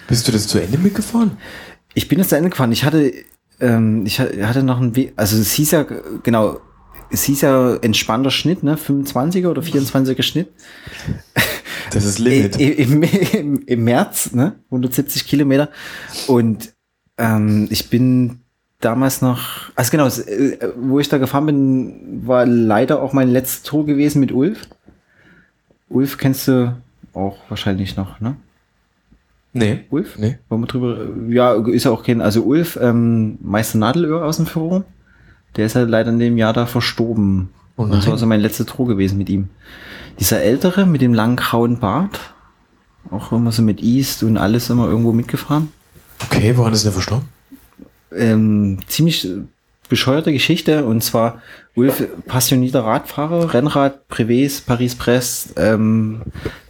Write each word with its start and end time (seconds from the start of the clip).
Bist 0.07 0.27
du 0.27 0.31
das 0.31 0.47
zu 0.47 0.59
Ende 0.59 0.77
mitgefahren? 0.77 1.37
Ich 1.93 2.07
bin 2.07 2.19
das 2.19 2.29
zu 2.29 2.37
Ende 2.37 2.49
gefahren. 2.49 2.71
Ich 2.71 2.83
hatte, 2.83 3.13
ähm, 3.59 4.05
ich 4.05 4.19
hatte 4.19 4.63
noch 4.63 4.79
einen 4.79 4.95
Weg, 4.95 5.13
also 5.15 5.37
es 5.37 5.53
hieß 5.53 5.71
ja, 5.71 5.85
genau, 6.23 6.59
es 7.11 7.23
hieß 7.23 7.41
ja 7.41 7.75
entspannter 7.75 8.31
Schnitt, 8.31 8.63
ne? 8.63 8.75
25er 8.75 9.47
oder 9.47 9.61
24er 9.61 10.23
Schnitt. 10.23 10.49
Das 11.91 12.05
ist 12.05 12.19
Limit. 12.19 12.55
Im, 12.59 13.03
im, 13.03 13.61
Im 13.65 13.83
März, 13.83 14.31
ne? 14.33 14.55
170 14.65 15.27
Kilometer. 15.27 15.69
Und 16.27 16.72
ähm, 17.23 17.67
ich 17.69 17.89
bin 17.89 18.39
damals 18.79 19.21
noch, 19.21 19.71
also 19.75 19.91
genau, 19.91 20.07
äh, 20.07 20.73
wo 20.77 20.99
ich 20.99 21.09
da 21.09 21.17
gefahren 21.17 21.45
bin, 21.45 22.27
war 22.27 22.45
leider 22.45 23.01
auch 23.01 23.13
mein 23.13 23.29
letztes 23.29 23.63
Tour 23.63 23.85
gewesen 23.85 24.19
mit 24.19 24.31
Ulf. 24.31 24.67
Ulf 25.89 26.17
kennst 26.17 26.47
du 26.47 26.75
auch 27.13 27.37
wahrscheinlich 27.49 27.95
noch, 27.95 28.19
ne? 28.19 28.35
Nee. 29.53 29.81
Ulf? 29.91 30.17
Nee. 30.17 30.39
Wollen 30.49 30.61
wir 30.61 30.67
drüber, 30.67 31.07
ja, 31.29 31.53
ist 31.53 31.83
ja 31.83 31.91
auch 31.91 32.03
kennen. 32.03 32.21
Also 32.21 32.41
Ulf, 32.41 32.77
ähm, 32.81 33.37
Meister 33.41 33.77
Nadelöhr 33.77 34.25
aus 34.25 34.37
dem 34.37 34.47
Forum, 34.47 34.83
der 35.55 35.67
ist 35.67 35.75
ja 35.75 35.83
leider 35.83 36.11
in 36.11 36.19
dem 36.19 36.37
Jahr 36.37 36.53
da 36.53 36.65
verstorben. 36.65 37.49
Oh 37.77 37.83
und 37.83 37.93
das 37.93 38.05
war 38.05 38.13
also 38.13 38.25
mein 38.25 38.41
letzter 38.41 38.65
Tour 38.65 38.87
gewesen 38.87 39.17
mit 39.17 39.29
ihm. 39.29 39.49
Dieser 40.19 40.41
ältere 40.41 40.85
mit 40.85 41.01
dem 41.01 41.13
langen 41.13 41.35
grauen 41.35 41.79
Bart, 41.79 42.19
auch 43.11 43.31
immer 43.31 43.51
so 43.51 43.61
mit 43.61 43.81
East 43.81 44.23
und 44.23 44.37
alles 44.37 44.69
immer 44.69 44.87
irgendwo 44.87 45.11
mitgefahren. 45.11 45.71
Okay, 46.19 46.55
woran 46.57 46.73
ist 46.73 46.85
der 46.85 46.91
verstorben? 46.91 47.29
Ähm, 48.11 48.79
ziemlich 48.87 49.27
bescheuerte 49.89 50.31
Geschichte 50.31 50.85
und 50.85 51.03
zwar 51.03 51.41
Ulf, 51.75 52.03
passionierter 52.25 52.83
Radfahrer, 52.83 53.53
Rennrad, 53.53 53.99
Privés, 54.09 54.65
Paris-Brest, 54.65 55.53
ähm, 55.57 56.21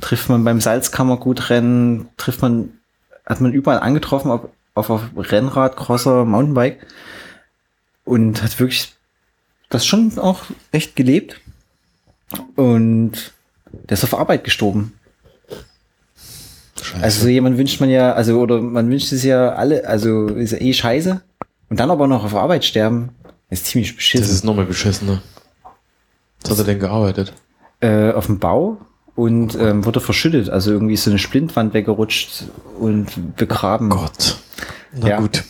trifft 0.01 0.29
man 0.29 0.43
beim 0.43 0.61
Salzkammergutrennen, 0.61 2.07
trifft 2.17 2.41
man, 2.41 2.69
hat 3.25 3.41
man 3.41 3.53
überall 3.53 3.79
angetroffen, 3.79 4.31
auf, 4.31 4.41
auf, 4.73 4.89
auf 4.89 5.01
Rennrad, 5.15 5.75
Crosser, 5.75 6.25
Mountainbike 6.25 6.85
und 8.05 8.41
hat 8.41 8.59
wirklich 8.59 8.93
das 9.69 9.85
schon 9.85 10.17
auch 10.19 10.43
echt 10.71 10.95
gelebt 10.95 11.41
und 12.55 13.33
der 13.71 13.97
ist 13.97 14.03
auf 14.03 14.17
Arbeit 14.17 14.43
gestorben. 14.43 14.93
Scheiße. 16.81 17.03
Also 17.03 17.21
so 17.23 17.27
jemand 17.29 17.57
wünscht 17.57 17.79
man 17.79 17.89
ja, 17.89 18.13
also 18.13 18.39
oder 18.39 18.59
man 18.61 18.89
wünscht 18.89 19.11
es 19.11 19.23
ja 19.23 19.49
alle, 19.53 19.87
also 19.87 20.27
ist 20.27 20.51
ja 20.51 20.59
eh 20.59 20.73
scheiße. 20.73 21.21
Und 21.69 21.79
dann 21.79 21.91
aber 21.91 22.07
noch 22.07 22.23
auf 22.23 22.35
Arbeit 22.35 22.65
sterben, 22.65 23.09
ist 23.49 23.65
ziemlich 23.67 23.95
beschissen. 23.95 24.25
das 24.25 24.33
ist 24.33 24.43
nochmal 24.43 24.65
beschissener. 24.65 25.21
Was 26.43 26.51
hat 26.51 26.57
er 26.59 26.63
denn 26.65 26.79
gearbeitet? 26.79 27.33
äh, 27.81 28.11
auf 28.11 28.25
dem 28.27 28.39
Bau 28.39 28.77
und 29.15 29.55
ähm, 29.55 29.85
wurde 29.85 29.99
verschüttet. 29.99 30.49
Also 30.49 30.71
irgendwie 30.71 30.93
ist 30.93 31.03
so 31.03 31.09
eine 31.11 31.19
Splintwand 31.19 31.73
weggerutscht 31.73 32.45
und 32.79 33.35
begraben. 33.35 33.89
Gott. 33.89 34.37
Na 34.93 35.09
Ja. 35.09 35.19
gut. 35.19 35.43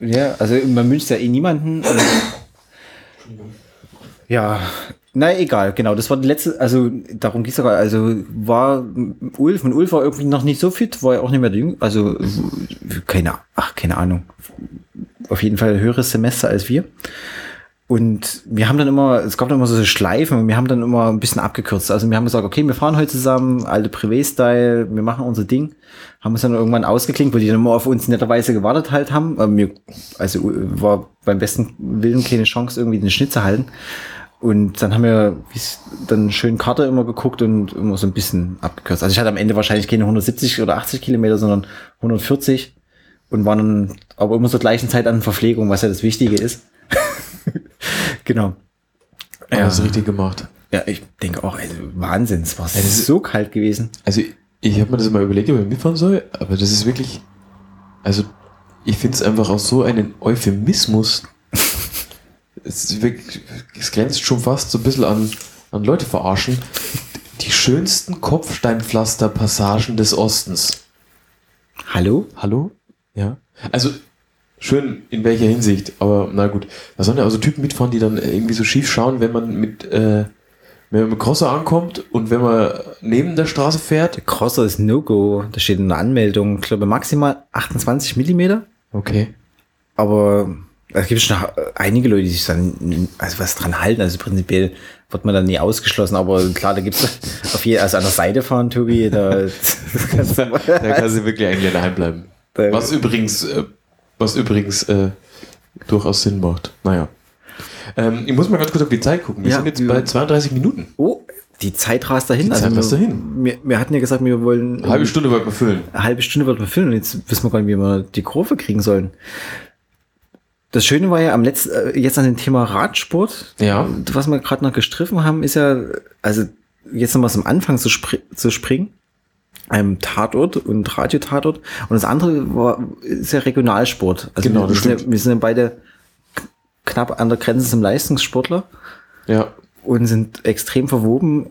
Ja, 0.00 0.34
also 0.38 0.56
man 0.66 0.90
wünscht 0.90 1.08
ja 1.10 1.16
eh 1.16 1.28
niemanden. 1.28 1.84
Ja, 4.28 4.60
na 5.12 5.36
egal, 5.36 5.72
genau. 5.72 5.94
Das 5.94 6.08
war 6.08 6.16
die 6.16 6.28
letzte, 6.28 6.60
also 6.60 6.90
darum 7.12 7.42
ging 7.42 7.50
es 7.50 7.56
sogar. 7.56 7.76
Also 7.76 8.16
war 8.28 8.84
Ulf 9.38 9.64
und 9.64 9.72
Ulf 9.72 9.92
war 9.92 10.02
irgendwie 10.02 10.24
noch 10.24 10.44
nicht 10.44 10.60
so 10.60 10.70
fit, 10.70 11.02
war 11.02 11.14
ja 11.14 11.20
auch 11.20 11.30
nicht 11.30 11.40
mehr 11.40 11.50
Jüng, 11.50 11.76
also 11.80 12.16
keine, 13.06 13.34
ach, 13.54 13.74
keine 13.74 13.96
Ahnung. 13.96 14.22
Auf 15.28 15.42
jeden 15.42 15.58
Fall 15.58 15.80
höheres 15.80 16.10
Semester 16.10 16.48
als 16.48 16.68
wir. 16.68 16.84
Und 17.90 18.42
wir 18.44 18.68
haben 18.68 18.78
dann 18.78 18.86
immer, 18.86 19.24
es 19.24 19.36
gab 19.36 19.48
dann 19.48 19.58
immer 19.58 19.66
so 19.66 19.84
Schleifen 19.84 20.38
und 20.38 20.46
wir 20.46 20.56
haben 20.56 20.68
dann 20.68 20.80
immer 20.80 21.08
ein 21.08 21.18
bisschen 21.18 21.42
abgekürzt. 21.42 21.90
Also 21.90 22.08
wir 22.08 22.16
haben 22.16 22.22
gesagt, 22.22 22.44
okay, 22.44 22.64
wir 22.64 22.74
fahren 22.74 22.96
heute 22.96 23.10
zusammen, 23.10 23.66
alte 23.66 23.88
Privé-Style, 23.88 24.94
wir 24.94 25.02
machen 25.02 25.24
unser 25.24 25.42
Ding. 25.42 25.74
Haben 26.20 26.34
uns 26.34 26.42
dann 26.42 26.54
irgendwann 26.54 26.84
ausgeklinkt, 26.84 27.34
weil 27.34 27.40
die 27.40 27.48
dann 27.48 27.56
immer 27.56 27.72
auf 27.72 27.86
uns 27.86 28.06
netterweise 28.06 28.52
gewartet 28.52 28.92
halt 28.92 29.10
haben. 29.10 29.34
Mir, 29.56 29.70
also 30.20 30.38
war 30.44 31.10
beim 31.24 31.40
besten 31.40 31.74
Willen 31.78 32.22
keine 32.22 32.44
Chance, 32.44 32.78
irgendwie 32.78 33.00
den 33.00 33.10
Schnitt 33.10 33.32
zu 33.32 33.42
halten. 33.42 33.64
Und 34.40 34.80
dann 34.80 34.94
haben 34.94 35.02
wir 35.04 35.36
dann 36.06 36.30
schön 36.32 36.56
Karte 36.56 36.84
immer 36.84 37.04
geguckt 37.04 37.42
und 37.42 37.74
immer 37.74 37.98
so 37.98 38.06
ein 38.06 38.12
bisschen 38.12 38.56
abgekürzt. 38.62 39.02
Also 39.02 39.12
ich 39.12 39.18
hatte 39.18 39.28
am 39.28 39.36
Ende 39.36 39.54
wahrscheinlich 39.54 39.86
keine 39.86 40.04
170 40.04 40.62
oder 40.62 40.76
80 40.78 41.02
Kilometer, 41.02 41.36
sondern 41.36 41.66
140 41.98 42.74
und 43.28 43.44
waren 43.44 43.58
dann 43.58 43.96
aber 44.16 44.36
immer 44.36 44.48
zur 44.48 44.60
gleichen 44.60 44.88
Zeit 44.88 45.06
an 45.06 45.20
Verpflegung, 45.20 45.68
was 45.68 45.82
ja 45.82 45.88
das 45.88 46.02
Wichtige 46.02 46.36
ist. 46.36 46.62
genau. 48.24 48.56
Ja. 49.50 49.58
Alles 49.64 49.82
richtig 49.82 50.04
gemacht. 50.06 50.46
Ja, 50.72 50.82
ich 50.86 51.02
denke 51.22 51.42
auch, 51.44 51.58
also 51.58 51.74
Wahnsinn, 51.96 52.42
es 52.42 52.58
war 52.58 52.64
das 52.66 52.76
ist- 52.76 53.06
so 53.06 53.20
kalt 53.20 53.52
gewesen. 53.52 53.90
Also 54.04 54.22
ich 54.60 54.80
habe 54.80 54.90
mir 54.90 54.96
das 54.98 55.10
mal 55.10 55.22
überlegt, 55.22 55.50
ob 55.50 55.58
ich 55.60 55.66
mitfahren 55.66 55.96
soll, 55.96 56.24
aber 56.32 56.56
das 56.56 56.70
ist 56.70 56.86
wirklich, 56.86 57.20
also 58.02 58.24
ich 58.84 58.96
finde 58.96 59.16
es 59.16 59.22
einfach 59.22 59.50
auch 59.50 59.58
so 59.58 59.82
einen 59.82 60.14
Euphemismus. 60.20 61.24
Es, 62.64 63.02
wirklich, 63.02 63.40
es 63.78 63.92
grenzt 63.92 64.22
schon 64.22 64.40
fast 64.40 64.70
so 64.70 64.78
ein 64.78 64.84
bisschen 64.84 65.04
an, 65.04 65.30
an 65.70 65.84
Leute 65.84 66.06
verarschen. 66.06 66.58
Die 67.40 67.50
schönsten 67.50 68.20
Kopfsteinpflaster-Passagen 68.20 69.96
des 69.96 70.16
Ostens. 70.16 70.84
Hallo? 71.86 72.26
Hallo? 72.36 72.70
Ja. 73.14 73.38
Also 73.72 73.90
schön 74.58 75.02
in 75.10 75.24
welcher 75.24 75.46
Hinsicht, 75.46 75.92
aber 76.00 76.28
na 76.32 76.48
gut. 76.48 76.66
Da 76.96 77.04
sollen 77.04 77.18
ja 77.18 77.24
also 77.24 77.38
Typen 77.38 77.62
mitfahren, 77.62 77.90
die 77.90 77.98
dann 77.98 78.18
irgendwie 78.18 78.54
so 78.54 78.64
schief 78.64 78.90
schauen, 78.90 79.20
wenn 79.20 79.32
man 79.32 79.54
mit, 79.54 79.84
äh, 79.84 80.26
wenn 80.90 81.00
man 81.00 81.10
mit 81.10 81.18
Crosser 81.18 81.50
ankommt 81.50 82.04
und 82.12 82.30
wenn 82.30 82.42
man 82.42 82.72
neben 83.00 83.36
der 83.36 83.46
Straße 83.46 83.78
fährt. 83.78 84.16
Der 84.16 84.24
Crosser 84.24 84.64
ist 84.64 84.78
No-Go. 84.78 85.44
Da 85.50 85.60
steht 85.60 85.78
in 85.78 85.88
der 85.88 85.98
Anmeldung, 85.98 86.56
ich 86.56 86.66
glaube 86.66 86.86
maximal 86.86 87.44
28 87.52 88.16
Millimeter. 88.16 88.66
Okay. 88.92 89.34
Aber 89.96 90.56
es 90.92 91.06
gibt 91.06 91.20
schon 91.20 91.36
einige 91.74 92.08
Leute, 92.08 92.22
die 92.24 92.28
sich 92.30 92.44
dann 92.46 93.08
also 93.18 93.38
was 93.38 93.54
dran 93.54 93.80
halten. 93.80 94.00
Also 94.00 94.18
prinzipiell 94.18 94.72
wird 95.10 95.24
man 95.24 95.34
dann 95.34 95.44
nie 95.44 95.58
ausgeschlossen. 95.58 96.16
Aber 96.16 96.44
klar, 96.50 96.74
da 96.74 96.80
gibt's 96.80 97.04
auf 97.54 97.64
jeden 97.66 97.80
also 97.82 97.96
an 97.96 98.02
der 98.02 98.12
Seite 98.12 98.42
fahren, 98.42 98.70
Tobi, 98.70 99.10
da, 99.10 99.46
kannst 100.10 100.38
du- 100.38 100.44
Da 100.66 100.78
kann 100.92 101.08
sie 101.08 101.24
wirklich 101.24 101.48
eigentlich 101.48 101.72
daheim 101.72 101.94
bleiben. 101.94 102.24
Was 102.54 102.92
übrigens, 102.92 103.44
äh, 103.44 103.64
was 104.18 104.36
übrigens 104.36 104.82
äh, 104.84 105.10
durchaus 105.86 106.22
Sinn 106.22 106.40
macht. 106.40 106.72
Naja. 106.84 107.08
Ähm, 107.96 108.24
ich 108.26 108.34
muss 108.34 108.48
mal 108.48 108.58
ganz 108.58 108.70
kurz 108.70 108.82
auf 108.82 108.88
die 108.88 109.00
Zeit 109.00 109.24
gucken. 109.24 109.44
Wir 109.44 109.50
Ja, 109.50 109.56
sind 109.56 109.66
jetzt 109.66 109.86
bei 109.86 110.02
32 110.02 110.52
Minuten. 110.52 110.86
Oh, 110.96 111.22
die 111.62 111.72
Zeit 111.72 112.08
rast 112.10 112.30
dahin. 112.30 112.50
Also 112.52 112.64
Die 112.66 112.70
Zeit 112.70 112.78
rast 112.78 112.90
wir, 112.92 112.98
dahin. 112.98 113.44
Wir, 113.44 113.58
wir 113.64 113.78
hatten 113.78 113.94
ja 113.94 114.00
gesagt, 114.00 114.24
wir 114.24 114.42
wollen 114.42 114.82
Eine 114.82 114.92
halbe 114.92 115.06
Stunde 115.06 115.30
wollten 115.30 115.46
wir 115.46 115.52
füllen. 115.52 115.82
eine 115.92 116.02
halbe 116.04 116.22
Stunde 116.22 116.46
wird 116.46 116.58
man 116.58 116.68
filmen 116.68 116.90
und 116.90 116.96
jetzt 116.96 117.18
wissen 117.30 117.44
wir 117.44 117.50
gar 117.50 117.60
nicht, 117.60 117.68
wie 117.68 117.76
wir 117.78 118.00
die 118.02 118.22
Kurve 118.22 118.56
kriegen 118.56 118.80
sollen. 118.82 119.10
Das 120.72 120.84
Schöne 120.84 121.10
war 121.10 121.20
ja 121.20 121.34
am 121.34 121.42
letzten, 121.42 121.70
äh, 121.70 121.98
jetzt 121.98 122.18
an 122.18 122.24
dem 122.24 122.36
Thema 122.36 122.64
Radsport, 122.64 123.54
Ja. 123.58 123.88
was 124.12 124.28
wir 124.28 124.38
gerade 124.38 124.64
noch 124.64 124.72
gestriffen 124.72 125.24
haben, 125.24 125.42
ist 125.42 125.54
ja, 125.54 125.76
also 126.22 126.44
jetzt 126.92 127.14
nochmal 127.14 127.30
zum 127.30 127.46
Anfang 127.46 127.76
zu, 127.78 127.88
spri 127.88 128.20
zu 128.34 128.50
springen, 128.50 128.92
einem 129.68 129.98
Tatort 129.98 130.56
und 130.56 130.96
Radiotatort. 130.96 131.58
Und 131.58 131.90
das 131.94 132.04
andere 132.04 132.54
war, 132.54 132.82
ist 133.02 133.32
ja 133.32 133.40
Regionalsport. 133.40 134.30
Also 134.34 134.48
Genau, 134.48 134.62
wir, 134.62 134.68
das 134.68 134.82
sind 134.82 135.00
ja, 135.00 135.10
wir 135.10 135.18
sind 135.18 135.32
ja 135.32 135.38
beide 135.38 135.76
knapp 136.84 137.20
an 137.20 137.28
der 137.28 137.38
Grenze 137.38 137.68
zum 137.68 137.82
Leistungssportler 137.82 138.64
Ja, 139.26 139.52
und 139.82 140.06
sind 140.06 140.44
extrem 140.44 140.88
verwoben 140.88 141.46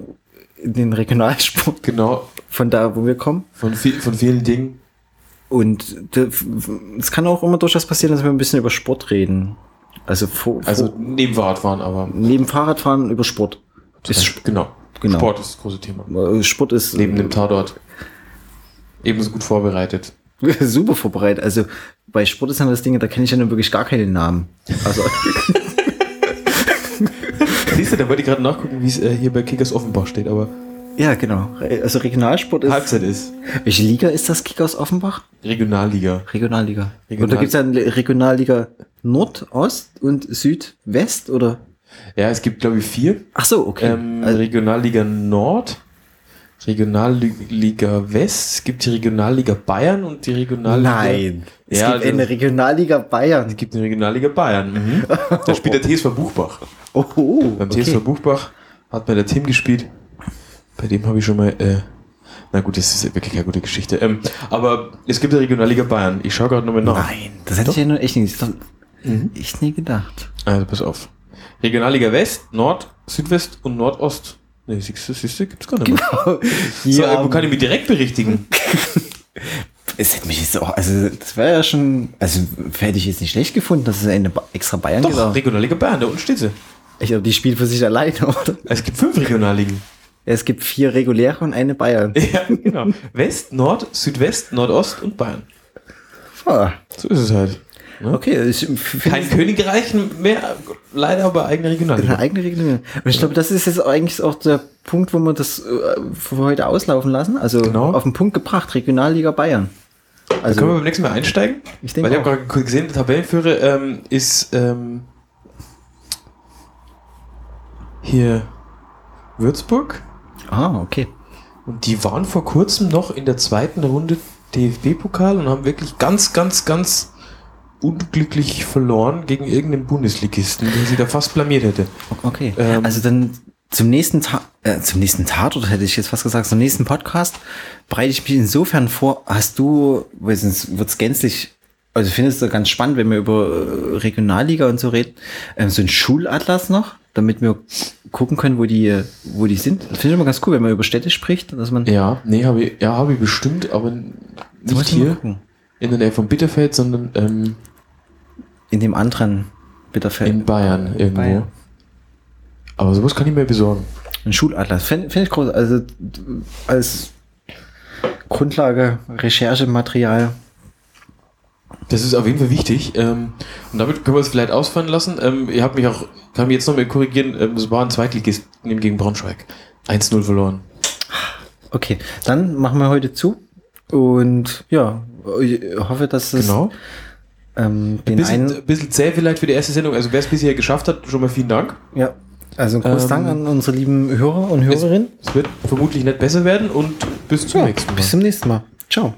in 0.61 0.73
den 0.73 0.93
Regionalsport 0.93 1.83
genau. 1.83 2.29
von 2.49 2.69
da, 2.69 2.95
wo 2.95 3.05
wir 3.05 3.15
kommen. 3.15 3.45
Von, 3.53 3.73
viel, 3.73 3.99
von 3.99 4.13
vielen 4.13 4.43
Dingen. 4.43 4.79
Und 5.49 5.95
es 6.99 7.11
kann 7.11 7.25
auch 7.27 7.43
immer 7.43 7.57
durchaus 7.57 7.85
passieren, 7.85 8.15
dass 8.15 8.23
wir 8.23 8.29
ein 8.29 8.37
bisschen 8.37 8.59
über 8.59 8.69
Sport 8.69 9.09
reden. 9.09 9.57
Also, 10.05 10.27
vor, 10.27 10.61
Also 10.65 10.87
vor, 10.87 10.95
neben 10.99 11.33
Fahrradfahren, 11.33 11.81
aber. 11.81 12.09
neben 12.13 12.45
Fahrradfahren 12.45 13.09
über 13.09 13.23
Sport. 13.23 13.59
Ist, 14.07 14.43
genau. 14.43 14.69
genau. 15.01 15.17
Sport 15.17 15.39
ist 15.39 15.55
das 15.55 15.61
große 15.61 15.79
Thema. 15.79 16.05
äh, 16.33 16.43
Sport 16.43 16.73
ist 16.73 16.95
Neben 16.95 17.15
dem 17.15 17.29
Tatort. 17.29 17.79
Ebenso 19.03 19.31
gut 19.31 19.43
vorbereitet. 19.43 20.13
super 20.61 20.95
vorbereitet. 20.95 21.43
Also 21.43 21.65
bei 22.07 22.25
Sport 22.25 22.51
ist 22.51 22.59
dann 22.59 22.69
das 22.69 22.81
Ding, 22.81 22.97
da 22.99 23.07
kenne 23.07 23.25
ich 23.25 23.31
ja 23.31 23.37
nun 23.37 23.49
wirklich 23.49 23.71
gar 23.71 23.85
keine 23.85 24.05
Namen. 24.07 24.47
Also 24.85 25.01
Siehst 27.75 27.93
du, 27.93 27.97
da 27.97 28.07
wollte 28.09 28.21
ich 28.21 28.27
gerade 28.27 28.41
nachgucken, 28.41 28.81
wie 28.81 28.87
es 28.87 28.99
äh, 28.99 29.15
hier 29.15 29.31
bei 29.31 29.41
Kickers 29.43 29.73
Offenbach 29.73 30.07
steht, 30.07 30.27
aber 30.27 30.47
ja, 30.97 31.13
genau. 31.15 31.49
Also 31.83 31.99
Regionalsport 31.99 32.63
ist. 32.65 32.71
Halbzeit 32.71 33.03
ist. 33.03 33.31
Welche 33.63 33.83
Liga 33.83 34.09
ist 34.09 34.27
das 34.29 34.43
Kick 34.43 34.59
aus 34.61 34.75
Offenbach? 34.75 35.23
Regionalliga. 35.43 36.23
Regionalliga. 36.33 36.91
Regional- 37.09 37.23
Und 37.23 37.31
da 37.31 37.35
gibt 37.39 37.47
es 37.47 37.51
dann 37.53 37.75
Regionalliga 37.75 38.67
Nordost 39.03 39.91
und 40.01 40.27
Südwest 40.33 41.29
oder? 41.29 41.59
Ja, 42.15 42.29
es 42.29 42.41
gibt, 42.41 42.59
glaube 42.61 42.79
ich, 42.79 42.85
vier. 42.85 43.21
Ach 43.33 43.45
so, 43.45 43.65
okay. 43.67 43.87
Ähm, 43.93 44.21
also, 44.23 44.37
Regionalliga 44.37 45.03
Nord, 45.03 45.77
Regionalliga 46.67 48.03
West, 48.11 48.55
es 48.55 48.63
gibt 48.63 48.85
die 48.85 48.89
Regionalliga 48.91 49.55
Bayern 49.65 50.03
und 50.03 50.25
die 50.25 50.33
Regionalliga. 50.33 50.89
nein. 51.03 51.43
Es 51.67 51.79
Ja, 51.79 51.93
gibt 51.93 52.05
eine 52.05 52.27
Regionalliga 52.29 52.97
Bayern. 52.99 53.47
Es 53.47 53.55
gibt 53.55 53.73
eine 53.73 53.83
Regionalliga 53.83 54.27
Bayern. 54.29 54.73
Mhm. 54.73 55.03
Da 55.45 55.55
spielt 55.55 55.73
der 55.75 55.81
TSV 55.81 56.09
Buchbach. 56.15 56.61
Oh, 56.93 57.03
Beim 57.57 57.69
okay. 57.69 57.83
TSV 57.83 57.99
Buchbach 58.03 58.51
hat 58.91 59.05
bei 59.05 59.13
der 59.15 59.25
Team 59.25 59.43
gespielt. 59.45 59.85
Bei 60.79 60.87
dem 60.87 61.05
habe 61.05 61.19
ich 61.19 61.25
schon 61.25 61.37
mal. 61.37 61.49
Äh, 61.59 61.77
na 62.51 62.61
gut, 62.61 62.77
das 62.77 62.95
ist 62.95 63.03
wirklich 63.15 63.33
keine 63.33 63.43
gute 63.43 63.61
Geschichte. 63.61 63.97
Ähm, 63.97 64.19
aber 64.49 64.91
es 65.07 65.19
gibt 65.19 65.33
eine 65.33 65.41
Regionalliga 65.41 65.83
Bayern. 65.83 66.21
Ich 66.23 66.33
schaue 66.33 66.49
gerade 66.49 66.65
nochmal 66.65 66.83
nach. 66.83 67.07
Nein, 67.09 67.31
das 67.45 67.59
hätte 67.59 67.71
ich 67.71 67.77
ja 67.77 67.85
nur 67.85 67.99
echt 68.01 68.15
nicht, 68.15 68.35
Mhm. 69.03 69.31
echt 69.35 69.61
nie 69.61 69.71
gedacht. 69.71 70.29
Also 70.45 70.65
pass 70.65 70.81
auf. 70.81 71.09
Regionalliga 71.63 72.11
West, 72.11 72.51
Nord, 72.51 72.87
Südwest 73.07 73.59
und 73.63 73.77
Nordost. 73.77 74.37
Nee, 74.67 74.79
siehst 74.79 75.07
du, 75.09 75.13
siehst 75.13 75.39
du, 75.39 75.47
gibt's 75.47 75.67
gar 75.67 75.79
nicht 75.79 75.91
mehr. 75.91 76.39
So, 76.83 76.89
Ja, 76.89 77.13
äh, 77.21 77.23
wo 77.23 77.29
kann 77.29 77.43
ich 77.43 77.49
mich 77.49 77.59
direkt 77.59 77.87
berichtigen? 77.87 78.45
es 79.97 80.15
hätte 80.15 80.27
mich 80.27 80.39
jetzt 80.41 80.57
auch, 80.61 80.69
also 80.75 81.09
das 81.09 81.35
wäre 81.37 81.53
ja 81.53 81.63
schon, 81.63 82.09
also 82.19 82.41
hätte 82.79 82.97
ich 82.97 83.05
jetzt 83.05 83.21
nicht 83.21 83.31
schlecht 83.31 83.53
gefunden, 83.53 83.85
dass 83.85 84.01
es 84.01 84.07
eine 84.07 84.31
extra 84.53 84.77
Bayern 84.77 85.01
Doch, 85.01 85.09
gibt. 85.09 85.35
Regionalliga 85.35 85.75
Bayern, 85.75 85.99
da 86.01 86.05
unten 86.07 86.19
steht 86.19 86.39
sie. 86.39 86.51
Ich 86.99 87.07
glaube, 87.07 87.23
die 87.23 87.33
spielt 87.33 87.57
für 87.57 87.65
sich 87.65 87.83
alleine, 87.83 88.13
oder? 88.27 88.57
Es 88.65 88.83
gibt 88.83 88.97
fünf 88.97 89.17
Regionalligen. 89.17 89.81
Es 90.25 90.45
gibt 90.45 90.63
vier 90.63 90.93
reguläre 90.93 91.43
und 91.43 91.53
eine 91.53 91.75
Bayern. 91.75 92.13
Ja, 92.33 92.41
genau. 92.47 92.87
West, 93.13 93.53
Nord, 93.53 93.87
Südwest, 93.95 94.51
Nordost 94.51 95.01
und 95.01 95.17
Bayern. 95.17 95.43
Ah, 96.45 96.71
So 96.95 97.07
ist 97.09 97.19
es 97.19 97.31
halt. 97.31 97.59
Ne? 98.01 98.13
okay, 98.13 98.43
ich 98.43 98.65
Kein 99.03 99.29
Königreich 99.29 99.93
mehr, 99.93 100.55
leider 100.93 101.25
aber 101.25 101.45
eigene 101.47 101.69
Regionalliga. 101.71 102.15
eigene 102.15 102.43
Regelung. 102.43 102.79
Und 103.03 103.09
ich 103.09 103.19
glaube, 103.19 103.33
das 103.33 103.51
ist 103.51 103.65
jetzt 103.65 103.85
eigentlich 103.85 104.21
auch 104.23 104.35
der 104.35 104.61
Punkt, 104.85 105.13
wo 105.13 105.19
wir 105.19 105.33
das 105.33 105.59
äh, 105.59 105.99
heute 106.37 106.67
auslaufen 106.67 107.11
lassen. 107.11 107.37
Also 107.37 107.61
Genau. 107.61 107.91
auf 107.93 108.03
den 108.03 108.13
Punkt 108.13 108.33
gebracht, 108.33 108.73
Regionalliga 108.73 109.31
Bayern. 109.31 109.69
Da 110.29 110.35
können 110.35 110.43
wir 110.43 110.47
Also, 110.47 110.65
beim 110.67 110.83
nächsten 110.83 111.03
Mal 111.03 111.11
einsteigen. 111.11 111.61
ich 111.81 111.93
denke 111.93 112.09
Weil 112.09 112.19
ich 112.19 112.25
habe 112.25 112.45
gerade 112.45 112.63
gesehen, 112.63 112.85
der 112.87 112.93
Tabellenführer 112.95 113.61
ähm, 113.61 113.99
ist 114.09 114.53
ähm, 114.53 115.01
hier 118.01 118.43
Würzburg. 119.37 120.01
Ah, 120.49 120.79
okay. 120.81 121.07
Und 121.65 121.85
die 121.85 122.03
waren 122.03 122.25
vor 122.25 122.45
kurzem 122.45 122.89
noch 122.89 123.11
in 123.11 123.25
der 123.25 123.37
zweiten 123.37 123.83
Runde 123.83 124.17
DFB-Pokal 124.55 125.37
und 125.37 125.47
haben 125.47 125.65
wirklich 125.65 125.97
ganz, 125.97 126.33
ganz, 126.33 126.65
ganz 126.65 127.13
unglücklich 127.81 128.65
verloren 128.65 129.25
gegen 129.25 129.45
irgendeinen 129.45 129.85
Bundesligisten, 129.85 130.69
den 130.71 130.85
sie 130.85 130.95
da 130.95 131.05
fast 131.05 131.33
blamiert 131.33 131.63
hätte. 131.63 131.87
Okay. 132.23 132.53
Ähm, 132.57 132.83
also 132.83 132.99
dann 132.99 133.31
zum 133.69 133.89
nächsten 133.89 134.21
Tag, 134.21 134.41
äh, 134.63 134.79
zum 134.79 134.99
nächsten 134.99 135.25
Tatort 135.25 135.69
hätte 135.69 135.83
ich 135.83 135.95
jetzt 135.95 136.07
fast 136.07 136.23
gesagt, 136.23 136.47
zum 136.47 136.57
nächsten 136.57 136.85
Podcast 136.85 137.35
bereite 137.87 138.09
ich 138.09 138.23
mich 138.23 138.37
insofern 138.37 138.89
vor. 138.89 139.23
Hast 139.25 139.59
du, 139.59 140.05
weil 140.19 140.35
sonst 140.35 140.77
wird's 140.77 140.97
gänzlich, 140.97 141.53
also 141.93 142.09
findest 142.11 142.41
du 142.41 142.49
ganz 142.49 142.69
spannend, 142.69 142.97
wenn 142.97 143.09
wir 143.09 143.17
über 143.17 143.47
äh, 143.47 143.97
Regionalliga 143.97 144.67
und 144.67 144.79
so 144.79 144.89
reden, 144.89 145.13
ähm, 145.55 145.69
so 145.69 145.81
ein 145.81 145.87
Schulatlas 145.87 146.69
noch, 146.69 146.95
damit 147.13 147.41
wir 147.41 147.57
gucken 148.11 148.37
können, 148.37 148.57
wo 148.57 148.65
die, 148.65 149.03
wo 149.23 149.45
die 149.47 149.55
sind. 149.55 149.81
Das 149.89 149.99
finde 149.99 150.09
ich 150.09 150.13
immer 150.13 150.25
ganz 150.25 150.41
cool, 150.45 150.53
wenn 150.55 150.61
man 150.61 150.71
über 150.71 150.83
Städte 150.83 151.09
spricht, 151.09 151.53
dass 151.53 151.71
man. 151.71 151.85
Ja, 151.85 152.21
nee, 152.23 152.45
habe 152.45 152.63
ich, 152.63 152.81
ja, 152.81 152.93
habe 152.93 153.13
ich 153.13 153.19
bestimmt, 153.19 153.71
aber 153.71 153.91
nicht 153.91 154.87
hier 154.89 155.17
in 155.79 155.89
der 155.89 155.99
Nähe 155.99 156.11
von 156.11 156.27
Bitterfeld, 156.27 156.75
sondern 156.75 157.09
ähm, 157.15 157.55
In 158.69 158.79
dem 158.79 158.93
anderen 158.93 159.45
Bitterfeld. 159.91 160.29
in 160.29 160.45
Bayern 160.45 160.95
irgendwo. 160.97 161.21
Bayern. 161.21 161.43
Aber 162.77 162.93
sowas 162.95 163.15
kann 163.15 163.27
ich 163.27 163.33
mir 163.33 163.45
besorgen. 163.45 163.83
Ein 164.25 164.33
Schulatlas. 164.33 164.83
Finde 164.83 165.09
find 165.09 165.23
ich 165.23 165.29
groß. 165.29 165.49
Also 165.49 165.81
als 166.67 167.11
Grundlage, 168.29 168.99
Recherchematerial. 169.09 170.31
Das 171.89 172.03
ist 172.03 172.13
auf 172.13 172.25
jeden 172.25 172.39
Fall 172.39 172.49
wichtig. 172.49 172.93
Ähm, 172.95 173.33
und 173.73 173.79
damit 173.79 174.03
können 174.05 174.15
wir 174.17 174.21
es 174.21 174.27
vielleicht 174.29 174.51
ausfallen 174.51 174.87
lassen. 174.89 175.17
Ähm, 175.21 175.49
ihr 175.49 175.63
habt 175.63 175.75
mich 175.75 175.87
auch, 175.87 176.05
kann 176.33 176.47
mich 176.47 176.55
jetzt 176.55 176.67
noch 176.67 176.75
mal 176.75 176.85
korrigieren, 176.87 177.35
ähm, 177.39 177.55
es 177.55 177.69
war 177.71 177.83
ein 177.83 177.89
Zweitligisten 177.89 178.79
gegen 178.79 178.97
Braunschweig. 178.97 179.45
1-0 179.87 180.21
verloren. 180.23 180.61
Okay, 181.71 181.97
dann 182.25 182.55
machen 182.55 182.79
wir 182.79 182.89
heute 182.89 183.13
zu. 183.13 183.37
Und 183.91 184.65
ja, 184.69 185.01
ich 185.41 185.61
hoffe, 185.77 186.07
dass 186.07 186.33
es 186.33 186.47
Genau. 186.47 186.69
ähm, 187.55 187.65
Ein 187.99 188.05
den 188.05 188.15
bisschen, 188.17 188.33
einen. 188.45 188.55
ein 188.57 188.65
bisschen 188.65 188.91
zäh 188.91 189.11
vielleicht 189.11 189.39
für 189.39 189.47
die 189.47 189.53
erste 189.53 189.71
Sendung. 189.71 189.93
Also 189.95 190.11
wer 190.11 190.19
es 190.19 190.27
bisher 190.27 190.53
geschafft 190.53 190.87
hat, 190.87 191.07
schon 191.07 191.21
mal 191.21 191.29
vielen 191.29 191.47
Dank. 191.49 191.75
Ja, 191.95 192.13
also 192.57 192.77
ein 192.77 192.81
großes 192.83 193.03
Ähm, 193.03 193.09
Dank 193.09 193.27
an 193.27 193.47
unsere 193.47 193.75
lieben 193.75 194.09
Hörer 194.15 194.51
und 194.51 194.63
Hörerinnen. 194.63 195.07
Es 195.25 195.33
wird 195.33 195.47
vermutlich 195.67 196.03
nicht 196.03 196.19
besser 196.19 196.43
werden 196.45 196.69
und 196.69 196.93
bis 197.27 197.47
zum 197.47 197.61
Ja, 197.61 197.67
nächsten 197.67 197.89
Mal. 197.91 197.95
bis 197.95 198.09
zum 198.11 198.19
nächsten 198.19 198.47
Mal. 198.49 198.63
Ciao. 198.89 199.13